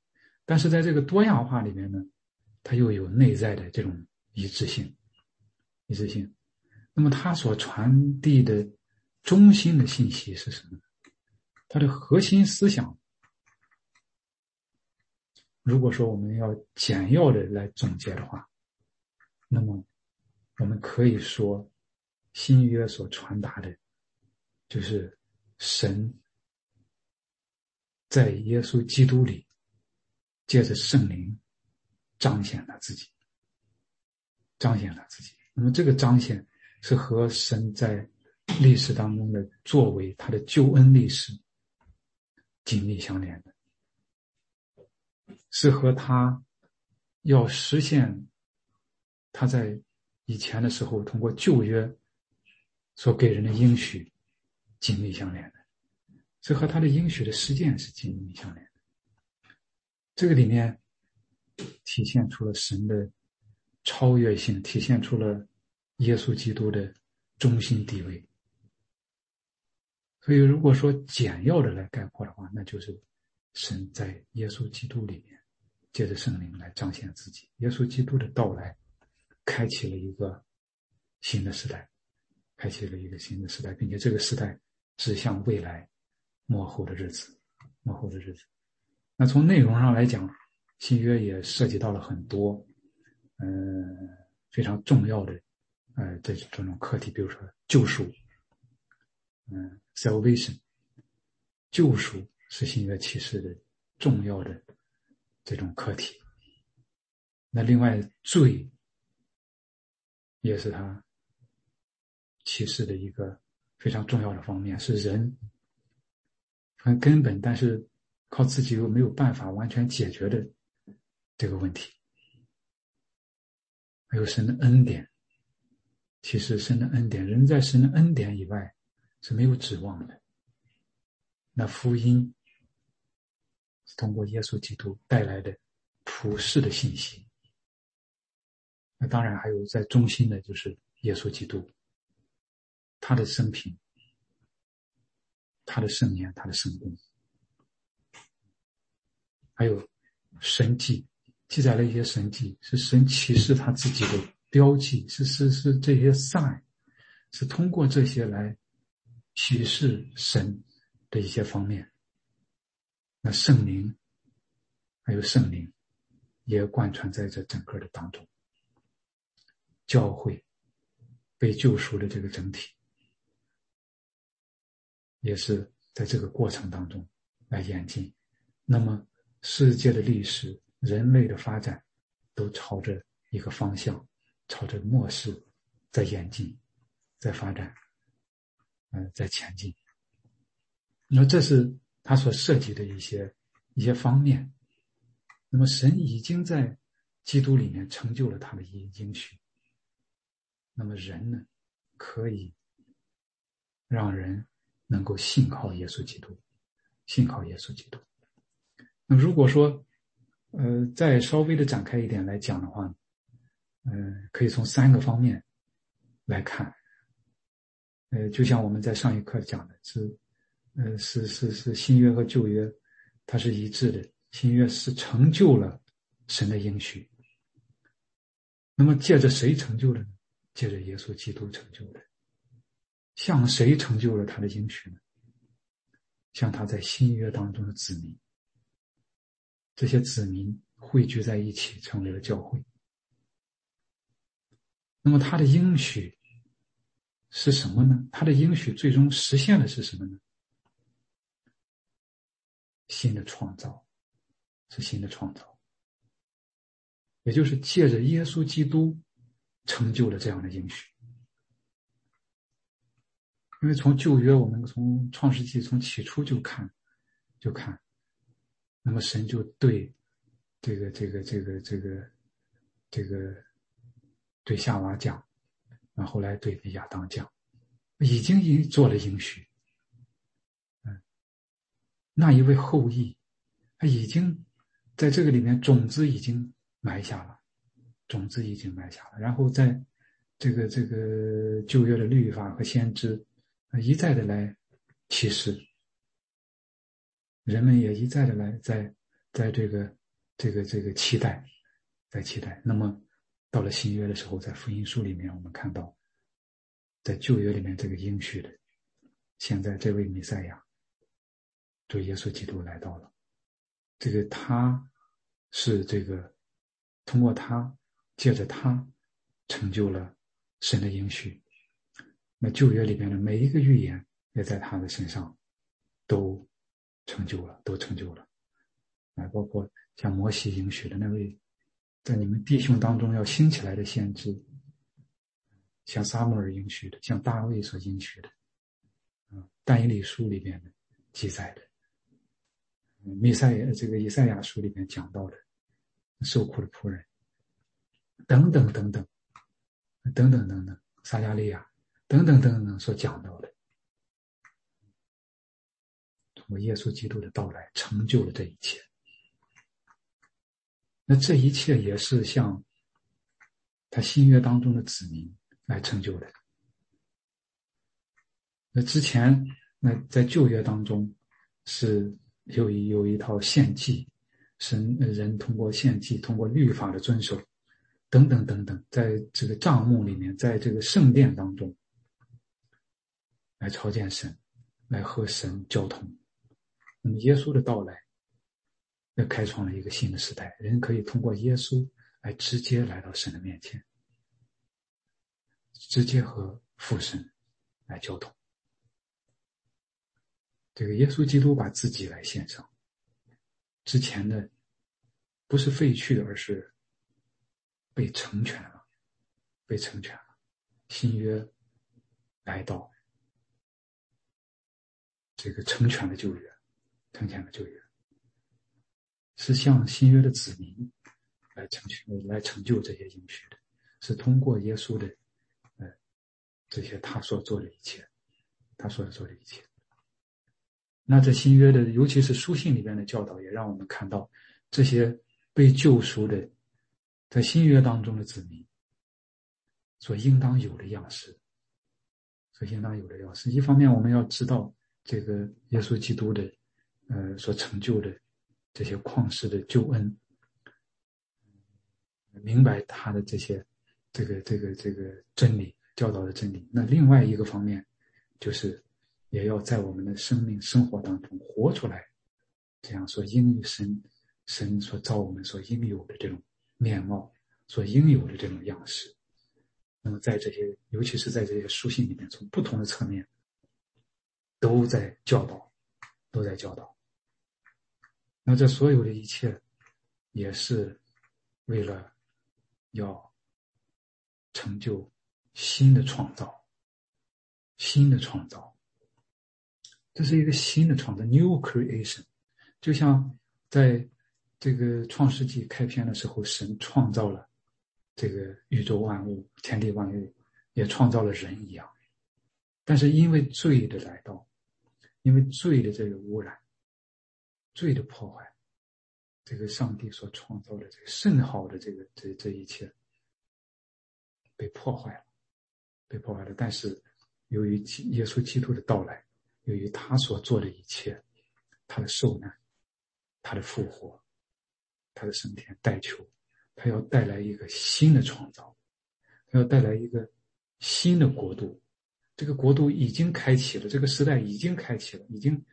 [0.45, 1.99] 但是在这个多样化里面呢，
[2.63, 4.95] 它又有内在的这种一致性，
[5.87, 6.33] 一致性。
[6.93, 8.65] 那么它所传递的
[9.23, 10.79] 中心的信息是什么？
[11.67, 12.97] 它的核心思想，
[15.63, 18.47] 如果说我们要简要的来总结的话，
[19.47, 19.83] 那么。
[20.57, 21.67] 我们可以说，
[22.33, 23.75] 新约所传达的，
[24.69, 25.17] 就是
[25.57, 26.13] 神
[28.09, 29.47] 在耶稣基督里，
[30.45, 31.35] 借着圣灵
[32.19, 33.07] 彰显了自己，
[34.59, 35.31] 彰显了自己。
[35.55, 36.45] 那么这个彰显
[36.83, 38.07] 是和神在
[38.61, 41.33] 历史当中的作为，他的救恩历史
[42.65, 43.50] 紧密相连的，
[45.49, 46.43] 是和他
[47.21, 48.27] 要实现
[49.31, 49.79] 他在。
[50.25, 51.93] 以前的时候，通过旧约
[52.95, 54.09] 所给人的应许
[54.79, 55.53] 紧密相连的，
[56.39, 58.71] 这和他的应许的实践是紧密相连的。
[60.15, 60.79] 这个里面
[61.83, 63.11] 体现出了神的
[63.83, 65.45] 超越性，体现出了
[65.97, 66.93] 耶稣基督的
[67.37, 68.23] 中心地位。
[70.21, 72.97] 所以，如果说简要的来概括的话，那就是
[73.53, 75.39] 神在耶稣基督里面
[75.93, 77.49] 借着圣灵来彰显自己。
[77.57, 78.75] 耶稣基督的到来。
[79.43, 80.41] 开启了一个
[81.21, 81.89] 新的时代，
[82.55, 84.57] 开启了一个新的时代，并且这个时代
[84.97, 85.89] 指向未来
[86.45, 87.35] 幕后的日子，
[87.81, 88.43] 幕后的日子。
[89.15, 90.29] 那从内容上来讲，
[90.77, 92.65] 新约也涉及到了很多，
[93.37, 94.07] 嗯，
[94.51, 95.33] 非常重要的，
[95.95, 98.03] 呃，这这种课题，比如说救赎，
[99.51, 100.55] 嗯，salvation，
[101.71, 103.49] 救赎是新约启示的
[103.97, 104.63] 重要的
[105.43, 106.19] 这种课题。
[107.49, 108.69] 那另外罪。
[110.43, 111.05] 也是他
[112.45, 113.39] 启示的一个
[113.77, 115.37] 非常重要的方面，是人
[116.79, 117.87] 很根本，但是
[118.27, 120.43] 靠自己又没有办法完全解决的
[121.37, 121.93] 这个问题。
[124.07, 125.07] 还有神的恩典，
[126.23, 128.75] 其实神的恩典，人在神的恩典以外
[129.21, 130.19] 是没有指望的。
[131.53, 132.33] 那福音
[133.91, 135.53] 是通过耶稣基督带来的
[136.05, 137.27] 普世的信息。
[138.97, 141.69] 那当然还有在中心的，就是耶稣基督，
[143.01, 143.77] 他的生平，
[145.65, 146.95] 他的圣言，他的圣功，
[149.53, 149.85] 还有
[150.39, 151.05] 神迹，
[151.49, 156.61] 记载了一些神迹，是神启示他自己的标记，是是是这些 sign，
[157.33, 158.55] 是通过这些来
[159.35, 160.63] 启示神
[161.09, 161.90] 的一些方面。
[163.21, 163.95] 那圣灵，
[165.03, 165.71] 还有圣灵，
[166.45, 168.27] 也贯穿在这整个的当中。
[169.85, 170.43] 教会
[171.37, 172.73] 被救赎的这个整体，
[175.19, 177.07] 也是在这个过程当中
[177.47, 178.11] 来演进。
[178.63, 179.05] 那么，
[179.41, 181.83] 世界的历史、人类的发展，
[182.33, 184.07] 都朝着一个方向，
[184.47, 185.45] 朝着末世
[185.91, 186.57] 在演进，
[187.19, 187.75] 在发展，
[188.91, 189.75] 嗯，在前进。
[191.07, 193.33] 那这是他所涉及的一些
[193.73, 194.51] 一些方面。
[195.49, 196.77] 那么，神已经在
[197.23, 199.37] 基督里面成就了他的应应许。
[200.73, 201.45] 那么人呢，
[201.97, 202.53] 可以
[203.87, 204.47] 让人
[204.87, 206.35] 能够信靠耶稣基督，
[207.05, 207.99] 信靠耶稣基督。
[209.05, 209.85] 那么如果说，
[210.51, 212.93] 呃，再稍微的展开一点来讲的话，
[213.83, 215.43] 嗯，可以从三个方面
[216.25, 216.73] 来看。
[218.11, 220.17] 呃，就像我们在上一课讲的，是，
[220.75, 222.71] 呃，是是是新约和旧约，
[223.25, 224.09] 它是一致的。
[224.31, 225.81] 新约是成就了
[226.27, 227.09] 神的应许。
[228.75, 230.07] 那么借着谁成就了呢？
[230.53, 232.01] 借着耶稣基督成就的，
[233.15, 234.97] 向谁成就了他的应许呢？
[236.33, 238.17] 向他在新约当中的子民，
[239.75, 242.63] 这些子民汇聚在一起，成为了教会。
[245.01, 246.17] 那么他的应许
[247.29, 248.07] 是什么呢？
[248.13, 250.17] 他的应许最终实现的是什么呢？
[252.91, 253.83] 新的创造，
[254.69, 255.57] 是新的创造，
[257.23, 258.95] 也就是借着耶稣基督。
[259.67, 260.89] 成就了这样的应许，
[263.61, 266.67] 因为从旧约，我们从创世纪从起初就看，
[267.39, 267.79] 就看，
[268.81, 269.93] 那么神就对
[270.63, 272.11] 这个这个这个这个
[272.89, 273.35] 这个
[274.43, 275.23] 对夏娃讲，
[275.93, 277.31] 然后来对亚当讲，
[277.99, 279.47] 已经已做了应许，
[282.13, 283.15] 那一位后裔，
[283.77, 284.45] 他已经
[284.95, 287.39] 在这个里面种子已经埋下了，
[288.07, 289.81] 种子已经埋下了，然后在
[290.37, 293.23] 这个这个旧约的律法和先知。
[293.79, 294.53] 一再的来
[295.07, 295.57] 提示，
[297.45, 298.93] 人们也一再的来在
[299.31, 299.95] 在这个
[300.35, 301.41] 这个这个期待，
[302.09, 302.61] 在期待。
[302.65, 303.01] 那么
[303.49, 305.95] 到了新约的时候，在福音书里面，我们看到，
[307.01, 308.49] 在旧约里面这个应许的，
[309.37, 310.61] 现在这位弥赛亚，
[311.91, 313.11] 就耶稣基督来到了，
[313.99, 314.89] 这个他
[315.51, 316.33] 是这个
[317.03, 317.77] 通过他
[318.15, 318.87] 借着他
[319.49, 320.15] 成就了
[320.61, 321.43] 神的应许。
[322.37, 325.37] 那旧约里边的每一个预言，也在他的身上
[326.07, 326.49] 都
[327.07, 328.25] 成就了，都成就了。
[329.15, 331.37] 啊，包括像摩西应许的那位，
[332.05, 334.33] 在你们弟兄当中要兴起来的先知，
[335.83, 338.29] 像撒母耳应许的，像大卫所应许的，
[339.35, 340.71] 啊，但以理书里边的
[341.11, 341.61] 记载的，
[343.03, 345.37] 弥赛亚这个以赛亚书里面讲到的
[346.21, 347.05] 受苦的仆人，
[348.27, 349.05] 等等等等，
[350.13, 351.67] 等等等等，撒加利亚。
[352.07, 353.49] 等等等等所讲到的，
[356.35, 358.81] 通过耶稣基督的到来，成就了这一切。
[361.05, 362.61] 那这一切也是向
[363.89, 365.33] 他新约当中的子民
[365.63, 366.29] 来成就的。
[368.73, 369.47] 那之前，
[369.79, 371.15] 那在旧约当中
[371.63, 372.13] 是
[372.45, 374.07] 有一有一套献祭，
[374.57, 377.41] 神人通过献祭，通过律法的遵守，
[378.09, 381.75] 等等等等，在这个帐幕里面，在这个圣殿当中。
[383.59, 384.35] 来朝见神，
[384.87, 386.17] 来和神交通。
[387.01, 387.95] 那么耶稣的到来，
[389.15, 390.55] 又开创了一个新的时代。
[390.59, 391.87] 人可以通过耶稣
[392.21, 393.83] 来直接来到神的面前，
[395.73, 397.31] 直接和父神
[397.85, 398.33] 来交通。
[400.73, 402.67] 这个耶稣基督把自己来献上，
[403.85, 404.49] 之前的
[405.47, 406.73] 不是废去的，而是
[407.93, 408.85] 被成全了，
[409.65, 410.37] 被成全了。
[410.89, 411.47] 新约
[412.43, 412.89] 来到。
[415.37, 416.53] 这个成全的救援，
[417.13, 417.81] 成全的救援，
[419.37, 420.93] 是向新约的子民
[421.55, 423.57] 来成全、来成就这些应许的，
[424.01, 425.07] 是通过耶稣的，
[425.77, 425.91] 呃，
[426.69, 428.07] 这些他所做的一切，
[428.77, 429.67] 他所做的一切。
[431.11, 434.29] 那这新约的，尤其是书信里边的教导，也让我们看到
[434.69, 435.19] 这些
[435.53, 436.49] 被救赎的，
[437.29, 438.65] 在新约当中的子民
[439.99, 441.37] 所应当有的样式，
[442.53, 443.51] 所应当有的样式。
[443.51, 444.73] 一方面，我们要知道。
[445.03, 446.43] 这个耶稣基督的，
[447.09, 448.15] 呃，所成就的
[448.71, 450.15] 这些旷世的救恩，
[452.43, 453.65] 明白他的这些，
[454.13, 456.69] 这个这个这个真理教导的真理。
[456.71, 457.83] 那另外一个方面，
[458.39, 458.79] 就是
[459.31, 462.07] 也要在我们的生命生活当中活出来，
[462.83, 464.01] 这样所应神
[464.45, 466.41] 神所造我们所应有的这种
[466.77, 467.33] 面貌，
[467.67, 469.13] 所应有的这种样式。
[470.01, 473.27] 那么在这些，尤其是在这些书信里面，从不同的侧面。
[474.59, 475.73] 都在教导，
[476.29, 476.95] 都在教导。
[478.43, 479.59] 那这所有的一切，
[480.33, 481.01] 也是
[481.65, 482.13] 为了
[482.91, 483.33] 要
[484.53, 485.11] 成就
[485.55, 486.63] 新的创造，
[487.77, 488.70] 新的创造。
[490.13, 492.23] 这是一个新的创造，new creation。
[492.79, 493.37] 就像
[493.69, 494.07] 在
[494.59, 497.49] 这个创世纪开篇的时候，神创造了
[498.15, 500.33] 这个宇宙万物、天地万物，
[500.73, 501.89] 也创造了人一样。
[502.83, 504.47] 但是因为罪的来到。
[505.23, 506.57] 因为罪的这个污染，
[507.75, 508.43] 罪的破坏，
[509.45, 512.91] 这个上帝所创造的这个甚好的这个这这一切
[514.55, 515.23] 被破坏了，
[516.07, 516.55] 被破坏了。
[516.57, 516.99] 但是
[517.49, 517.77] 由于
[518.09, 519.23] 耶稣基督的到来，
[519.63, 521.21] 由于他所做的一切，
[521.87, 522.51] 他的受难，
[523.41, 524.19] 他的复活，
[525.13, 526.27] 他的升天代求，
[526.75, 528.75] 他要带来一个新的创造，
[529.47, 530.29] 他要带来一个
[530.79, 531.81] 新的国度。
[532.35, 535.63] 这个国度已经开启了，这个时代已经开启了，已经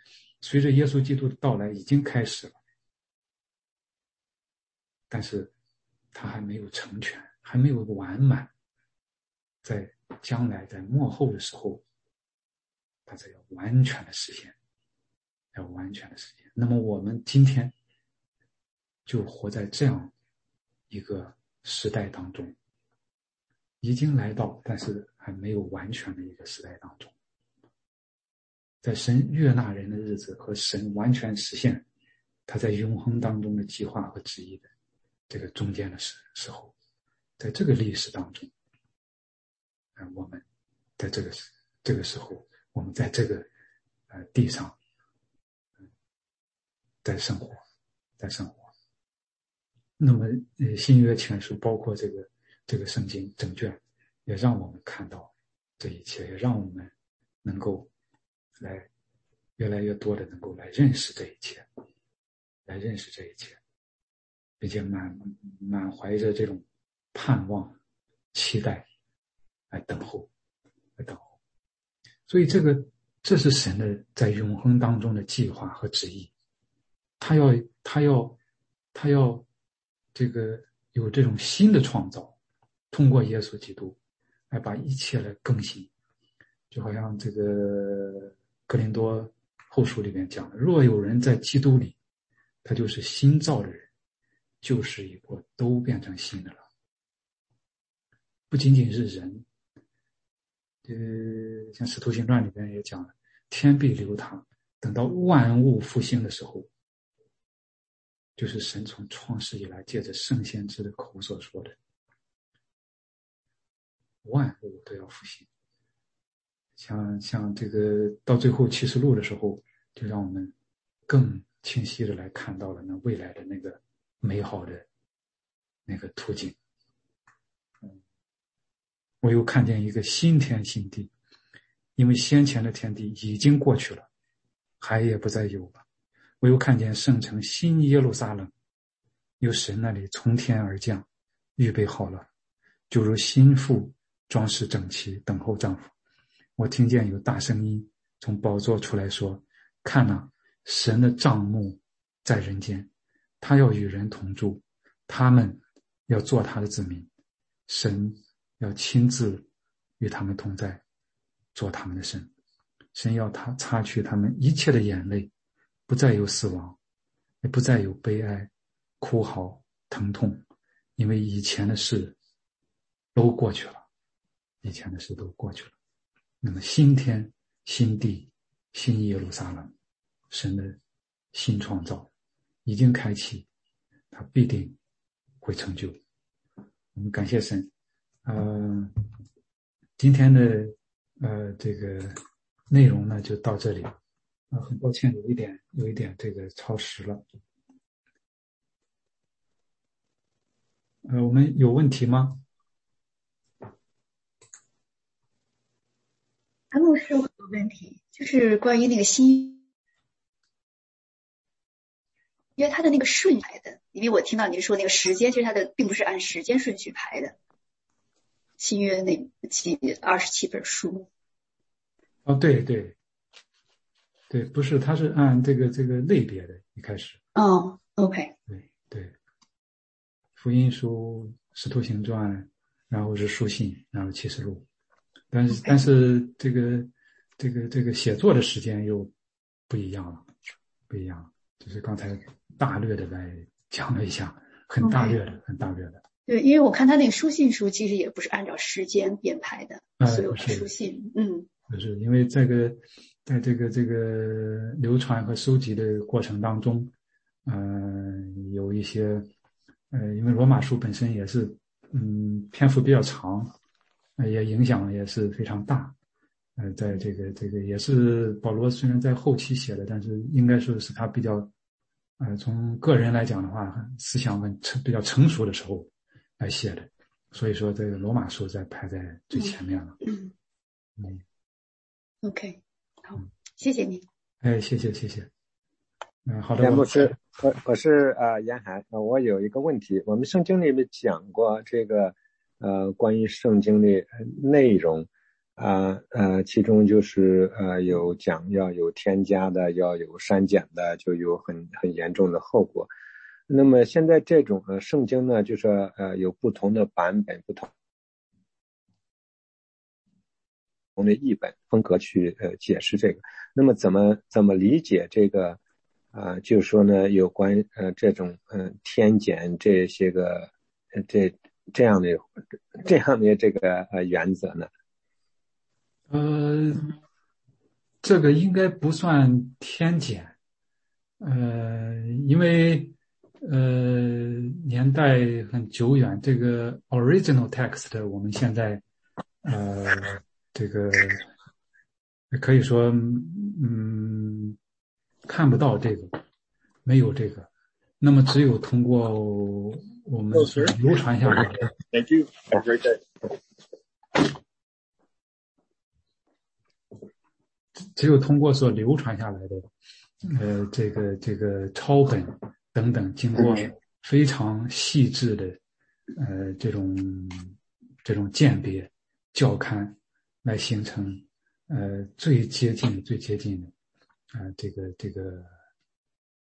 [0.43, 2.53] 随着耶稣基督的到来已经开始了。
[5.09, 5.51] 但是，
[6.13, 8.47] 他还没有成全，还没有完满。
[9.63, 11.83] 在将来，在幕后的时候，
[13.09, 14.55] 他才要完全的实现，
[15.57, 16.51] 要完全的实现。
[16.55, 17.73] 那么，我们今天
[19.05, 20.13] 就活在这样
[20.89, 22.55] 一个时代当中。
[23.81, 27.09] 已经来到，但是还没有完全的一个时代当中，
[28.81, 31.87] 在神悦纳人的日子和神完全实现
[32.45, 34.69] 他在永恒当中的计划和旨意的
[35.29, 36.75] 这个中间的时时候，
[37.39, 38.51] 在这个历史当中，
[39.95, 40.45] 啊，我们
[40.97, 41.49] 在这个时
[41.85, 42.49] 这个时候，
[42.79, 43.45] 我们在这个
[44.07, 44.73] 呃地上，
[47.03, 47.53] 在生活，
[48.17, 48.73] 在生活。
[49.97, 50.27] 那么，
[50.59, 52.31] 呃，新约全书包括这个
[52.69, 53.77] 这个圣经整卷，
[54.27, 55.35] 也让我们看到
[55.77, 56.89] 这一切，也让我们
[57.43, 57.91] 能够。
[58.61, 58.89] 来，
[59.57, 61.65] 越来越多的能够来认识这一切，
[62.65, 63.57] 来认识这一切，
[64.59, 65.17] 并且满
[65.61, 66.61] 满怀着这种
[67.13, 67.73] 盼望、
[68.33, 68.85] 期待
[69.69, 70.29] 来等候，
[70.97, 71.28] 来等候。
[72.29, 72.81] 所以，这个
[73.23, 76.31] 这是神的在永恒当中的计划和旨意，
[77.19, 77.53] 他要
[77.83, 78.39] 他要
[78.93, 79.45] 他要
[80.15, 80.63] 这个
[80.93, 82.33] 有这种新的创造，
[82.93, 83.99] 通过耶稣基督
[84.51, 85.89] 来把一切来更新，
[86.71, 88.33] 就好像这个。
[88.71, 89.27] 格林多
[89.71, 91.97] 后书里面讲的：“若有人在基督里，
[92.63, 93.81] 他就是新造的人，
[94.61, 96.59] 旧事已过，都变成新的了。
[98.47, 99.43] 不仅仅是人，
[100.89, 103.15] 呃，像《使徒行传》里边也讲了，
[103.51, 104.45] 天必流淌，
[104.81, 106.67] 等到万物复兴的时候，
[108.35, 111.77] 就是神从创世以来借着圣先知的口所说的，
[114.23, 115.47] 万物都要复兴。”
[116.77, 119.63] 像像这个到最后启示录的时候，
[119.95, 120.53] 就让我们
[121.07, 123.83] 更清晰的来看到了那未来的那个
[124.21, 124.87] 美好的
[125.85, 126.55] 那个途径。
[129.21, 131.11] 我又看见一个新天新地，
[131.97, 134.09] 因为先前的天地已经过去了，
[134.79, 135.85] 海也不再有了。
[136.39, 138.51] 我又看见圣城新耶路撒冷，
[139.39, 141.05] 由神那里从天而降，
[141.57, 142.29] 预备好了，
[142.89, 143.93] 就如心腹
[144.29, 145.91] 装饰整齐，等候丈夫。
[146.55, 147.91] 我听见有大声音
[148.21, 149.43] 从宝座出来说
[149.83, 150.31] ：“看呐，
[150.65, 151.81] 神的帐幕
[152.23, 152.89] 在人间，
[153.41, 154.61] 他要与人同住，
[155.09, 155.61] 他们
[156.07, 157.05] 要做他的子民，
[157.67, 158.15] 神
[158.59, 159.45] 要亲自
[159.99, 160.83] 与他们同在，
[161.55, 162.33] 做他们的神。
[162.95, 165.31] 神要他擦去他们一切的眼泪，
[165.87, 166.79] 不再有死亡，
[167.43, 168.51] 也不再有悲哀、
[168.99, 170.45] 哭嚎、疼痛，
[170.97, 172.17] 因为以前的事
[173.15, 173.75] 都过去了，
[174.63, 175.71] 以前的事都过去了。”
[176.41, 177.33] 那么新天、
[177.65, 178.31] 新地、
[178.73, 179.73] 新耶路撒冷，
[180.31, 180.79] 神的
[181.33, 182.11] 新创造
[182.65, 183.47] 已经开启，
[184.11, 184.77] 它必定
[185.39, 185.93] 会成就。
[186.95, 187.71] 我们感谢神。
[188.29, 188.91] 呃，
[189.97, 190.41] 今天的
[191.23, 191.99] 呃这个
[192.69, 193.83] 内容呢就到这里。
[193.83, 197.25] 啊，很抱歉，有一点有一点这个超时了。
[201.09, 202.39] 呃，我们有问题吗？
[206.69, 209.67] 安牧师，我有问题，就是关于那个新
[212.57, 217.38] 因为他的那个顺排的，因为我听到您说那个时间，其实它的并不是按时间顺序排的。
[218.59, 221.09] 新约那七二十七本书。
[222.25, 222.95] 哦，对对，
[224.29, 227.17] 对，不是，它是按这个这个类别的，一开始。
[227.33, 228.37] 哦，OK。
[228.47, 229.11] 对对，
[230.35, 232.47] 福音书、使徒行传，
[232.89, 234.63] 然后是书信，然后启示录。
[235.31, 236.85] 但是但是这个
[237.37, 239.11] 这个这个写作的时间又
[239.67, 240.27] 不一样了，
[240.87, 241.33] 不一样。
[241.59, 242.19] 就是刚才
[242.57, 243.35] 大略的来
[243.71, 244.35] 讲了一下，
[244.69, 246.03] 很大略的，很大略的。
[246.29, 252.71] 对，因为我看他那个书信书其实也不是按照时间编排的，所有的书信，嗯，就是因为这个
[253.25, 256.87] 在这个这个流传和收集的过程当中，
[257.47, 259.21] 嗯，有一些，
[259.91, 261.51] 呃，因为罗马书本身也是，
[261.93, 263.45] 嗯，篇幅比较长。
[264.27, 265.95] 也影响也是非常大，
[266.57, 271.49] 呃，在这个这个也是保罗虽然在后期写的，但是应该说是他比较，
[272.19, 275.87] 呃，从个人来讲的话，思想很成比较成熟的时候
[276.39, 276.89] 来写的，
[277.33, 279.97] 所以说这个罗马书在排在最前面了。
[280.07, 280.33] 嗯，
[280.97, 281.21] 嗯
[282.23, 282.63] ，OK，
[283.03, 283.19] 好，
[283.57, 284.01] 谢谢你。
[284.41, 285.29] 哎，谢谢谢谢。
[286.25, 286.63] 嗯，好的。
[286.63, 292.15] 严牧师，我我是啊严寒，我有一个问题，我们圣经里面讲过这个。
[292.61, 294.05] 呃，关于圣经的
[294.43, 295.07] 内容，
[295.55, 302.89] 啊呃，其中就是呃有讲要有添加的，要有删减的，就有很很严重的后果。
[303.49, 307.69] 那么现在这种呃圣经呢，就是呃有不同的版本，不同
[310.95, 313.21] 不同的译本风格去呃解释这个。
[313.55, 315.59] 那么怎么怎么理解这个
[316.11, 316.39] 啊？
[316.41, 320.49] 就是说呢，有关呃这种嗯天减这些个
[321.09, 321.35] 这。
[321.71, 322.09] 这样的
[322.87, 324.67] 这样的这个呃原则呢？
[326.09, 326.75] 呃，
[328.01, 330.27] 这个应该不算天减，
[331.19, 331.95] 呃，
[332.27, 332.91] 因为
[333.43, 335.19] 呃年代
[335.51, 338.81] 很久远，这个 original text 我们现在
[339.43, 339.87] 呃
[340.53, 340.91] 这个
[342.41, 342.91] 可以说
[343.63, 344.57] 嗯
[345.27, 346.09] 看不到这个，
[346.83, 347.49] 没有这个，
[347.99, 349.13] 那么只有通过
[350.05, 350.39] 我们
[350.79, 351.75] 流传下来的。
[351.91, 352.27] Thank you.
[352.51, 353.01] Have a great day.
[357.95, 359.57] 只有通过所流传下来的，
[360.41, 362.25] 呃，这个这个抄本
[362.79, 363.57] 等等，经过
[364.03, 365.45] 非常细致的，
[366.17, 366.97] 呃，这种
[368.05, 368.89] 这种鉴别
[369.35, 369.93] 校勘，
[370.43, 371.21] 来形成，
[371.67, 373.69] 呃，最接近最接近的，
[374.39, 375.45] 啊，这个这个，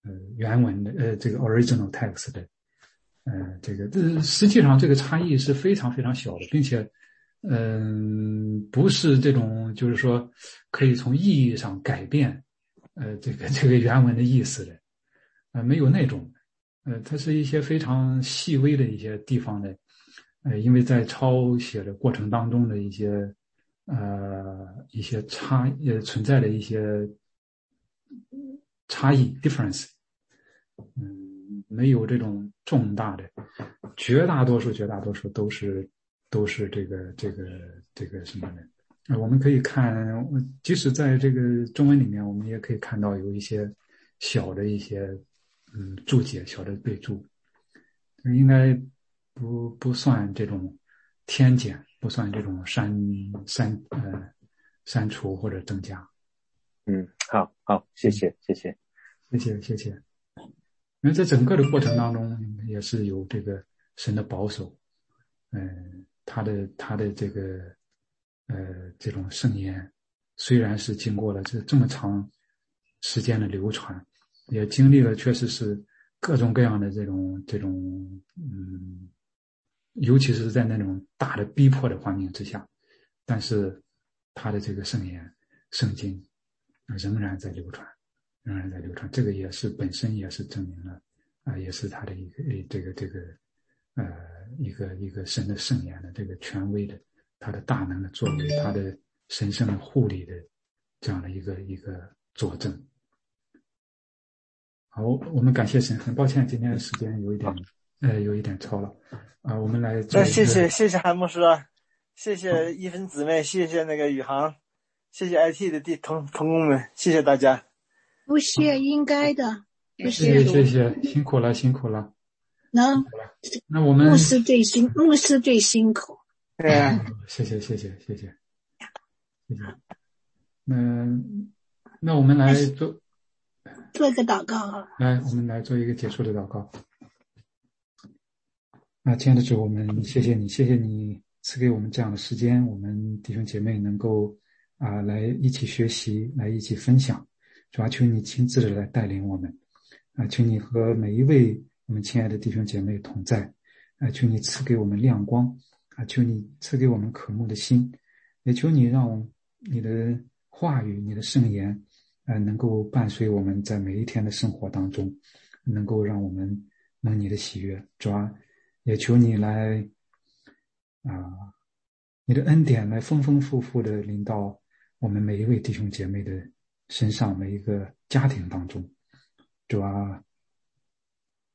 [0.03, 2.47] 呃，原文的，呃，这个 original text 的，
[3.23, 6.87] 呃，这个这实际上这个差异是非常非常小的，并且。
[7.49, 10.29] 嗯，不是这种，就是说
[10.71, 12.43] 可以从意义上改变，
[12.95, 14.77] 呃，这个这个原文的意思的，
[15.63, 16.31] 没有那种，
[16.83, 19.77] 呃，它是一些非常细微的一些地方的，
[20.43, 23.33] 呃，因为在抄写的过程当中的一些，
[23.85, 27.07] 呃，一些差呃存在的一些
[28.87, 29.87] 差异 difference，
[30.95, 33.29] 嗯，没有这种重大的，
[33.95, 35.89] 绝大多数绝大多数都是。
[36.29, 37.45] 都是这个这个
[37.95, 38.61] 这个什么的
[39.07, 39.17] 啊？
[39.17, 40.05] 我们可以看，
[40.61, 43.73] 即使在这个中文里面，我们也可以看到有一些
[44.19, 45.17] 小的一些
[45.73, 47.25] 嗯注解、小的备注，
[48.25, 48.73] 应该
[49.33, 50.77] 不不算这种
[51.25, 52.95] 添减，不算这种删
[53.45, 54.33] 删呃
[54.85, 56.07] 删除或者增加。
[56.85, 58.77] 嗯，好好，谢谢谢谢
[59.31, 59.89] 谢谢谢谢。
[61.01, 62.37] 因为在整个的过程当中，
[62.67, 63.63] 也是有这个
[63.95, 64.77] 神的保守，
[65.51, 66.05] 嗯。
[66.29, 67.73] 他的他的这个，
[68.47, 69.93] 呃，这种圣言，
[70.35, 72.29] 虽然是经过了这这么长
[72.99, 74.05] 时间的流传，
[74.47, 75.81] 也经历了确实是
[76.19, 79.09] 各种各样的这种这种，嗯，
[79.93, 82.67] 尤其是在那种大的逼迫的环境之下，
[83.25, 83.81] 但是
[84.33, 85.33] 他的这个圣言
[85.71, 86.23] 圣经
[86.85, 87.87] 仍然在流传，
[88.43, 89.09] 仍然在流传。
[89.11, 91.01] 这个也是本身也是证明了，
[91.43, 93.19] 啊，也是他的一个这个这个。
[93.97, 94.05] 呃，
[94.59, 96.95] 一个一个神的圣言的这个权威的，
[97.39, 98.95] 他的大能的作为，他的
[99.29, 100.33] 神圣的护理的
[100.99, 102.71] 这样的一个一个佐证。
[104.97, 107.55] 好，我们感谢神，很抱歉今天的时间有一点
[108.01, 108.91] 呃有一点超了
[109.43, 109.93] 啊，我们来。
[110.11, 111.39] 那谢谢谢谢韩牧师，
[112.15, 114.55] 谢谢一分姊妹，谢谢那个宇航，
[115.11, 117.63] 谢谢 IT 的弟同同工们，谢谢大家。
[118.25, 119.65] 不谢，应该的。
[119.97, 122.11] 谢谢谢谢，辛苦了辛苦了。
[122.71, 123.05] 能
[123.67, 126.17] 那我们牧师最辛，牧师最辛苦。
[126.57, 128.35] 对啊， 谢谢谢谢谢谢谢谢。
[130.63, 130.75] 那
[131.99, 132.99] 那我们来做
[133.93, 134.87] 做一个祷告啊。
[134.99, 136.69] 来，我们来做一个结束的祷告。
[139.03, 144.35] 那亲爱的主，我们谢谢你，谢谢你赐给我们这样的时间，我们弟兄姐妹能够
[144.77, 147.25] 啊来一起学习，来一起分享。
[147.71, 149.57] 主要求你亲自的来带领我们
[150.15, 151.61] 啊，求你和每一位。
[151.87, 153.49] 我们亲爱的弟兄姐妹同在，
[153.99, 155.57] 啊，求你赐给我们亮光，
[155.95, 157.89] 啊，求你赐给我们渴慕的心，
[158.43, 159.25] 也求你让我
[159.59, 160.19] 你的
[160.49, 161.81] 话语、你的圣言，
[162.27, 165.11] 啊，能够伴随我们在每一天的生活当中，
[165.63, 166.69] 能够让我们
[166.99, 167.83] 蒙你的喜悦。
[167.97, 168.31] 主啊，
[168.83, 169.83] 也求你来，
[171.01, 171.51] 啊，
[172.25, 174.61] 你的恩典来丰丰富富的临到
[174.99, 176.31] 我们每一位弟兄姐妹的
[176.89, 178.87] 身上，每一个家庭当中。
[179.67, 180.23] 主啊。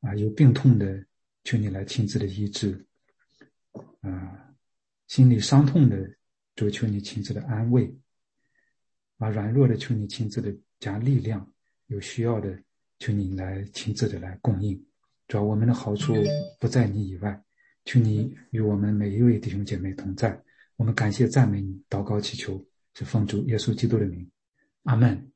[0.04, 1.06] 啊，有病痛的，
[1.44, 2.72] 求你来亲自的医治；
[4.00, 4.52] 啊，
[5.06, 6.16] 心里伤痛的，
[6.56, 7.86] 主求你亲自的安慰；
[9.22, 11.40] 啊，软弱的，求你亲自的加力量；
[11.86, 12.58] 有需要的，
[12.98, 14.76] 求你来亲自的来供应。
[15.28, 16.12] 主要我们的好处
[16.58, 17.40] 不在你以外，
[17.84, 20.36] 求你与我们每一位弟兄姐妹同在。
[20.74, 22.60] 我们感谢赞美你，祷告祈求，
[22.94, 24.28] 是奉主耶稣基督的名，
[24.82, 25.30] 阿门。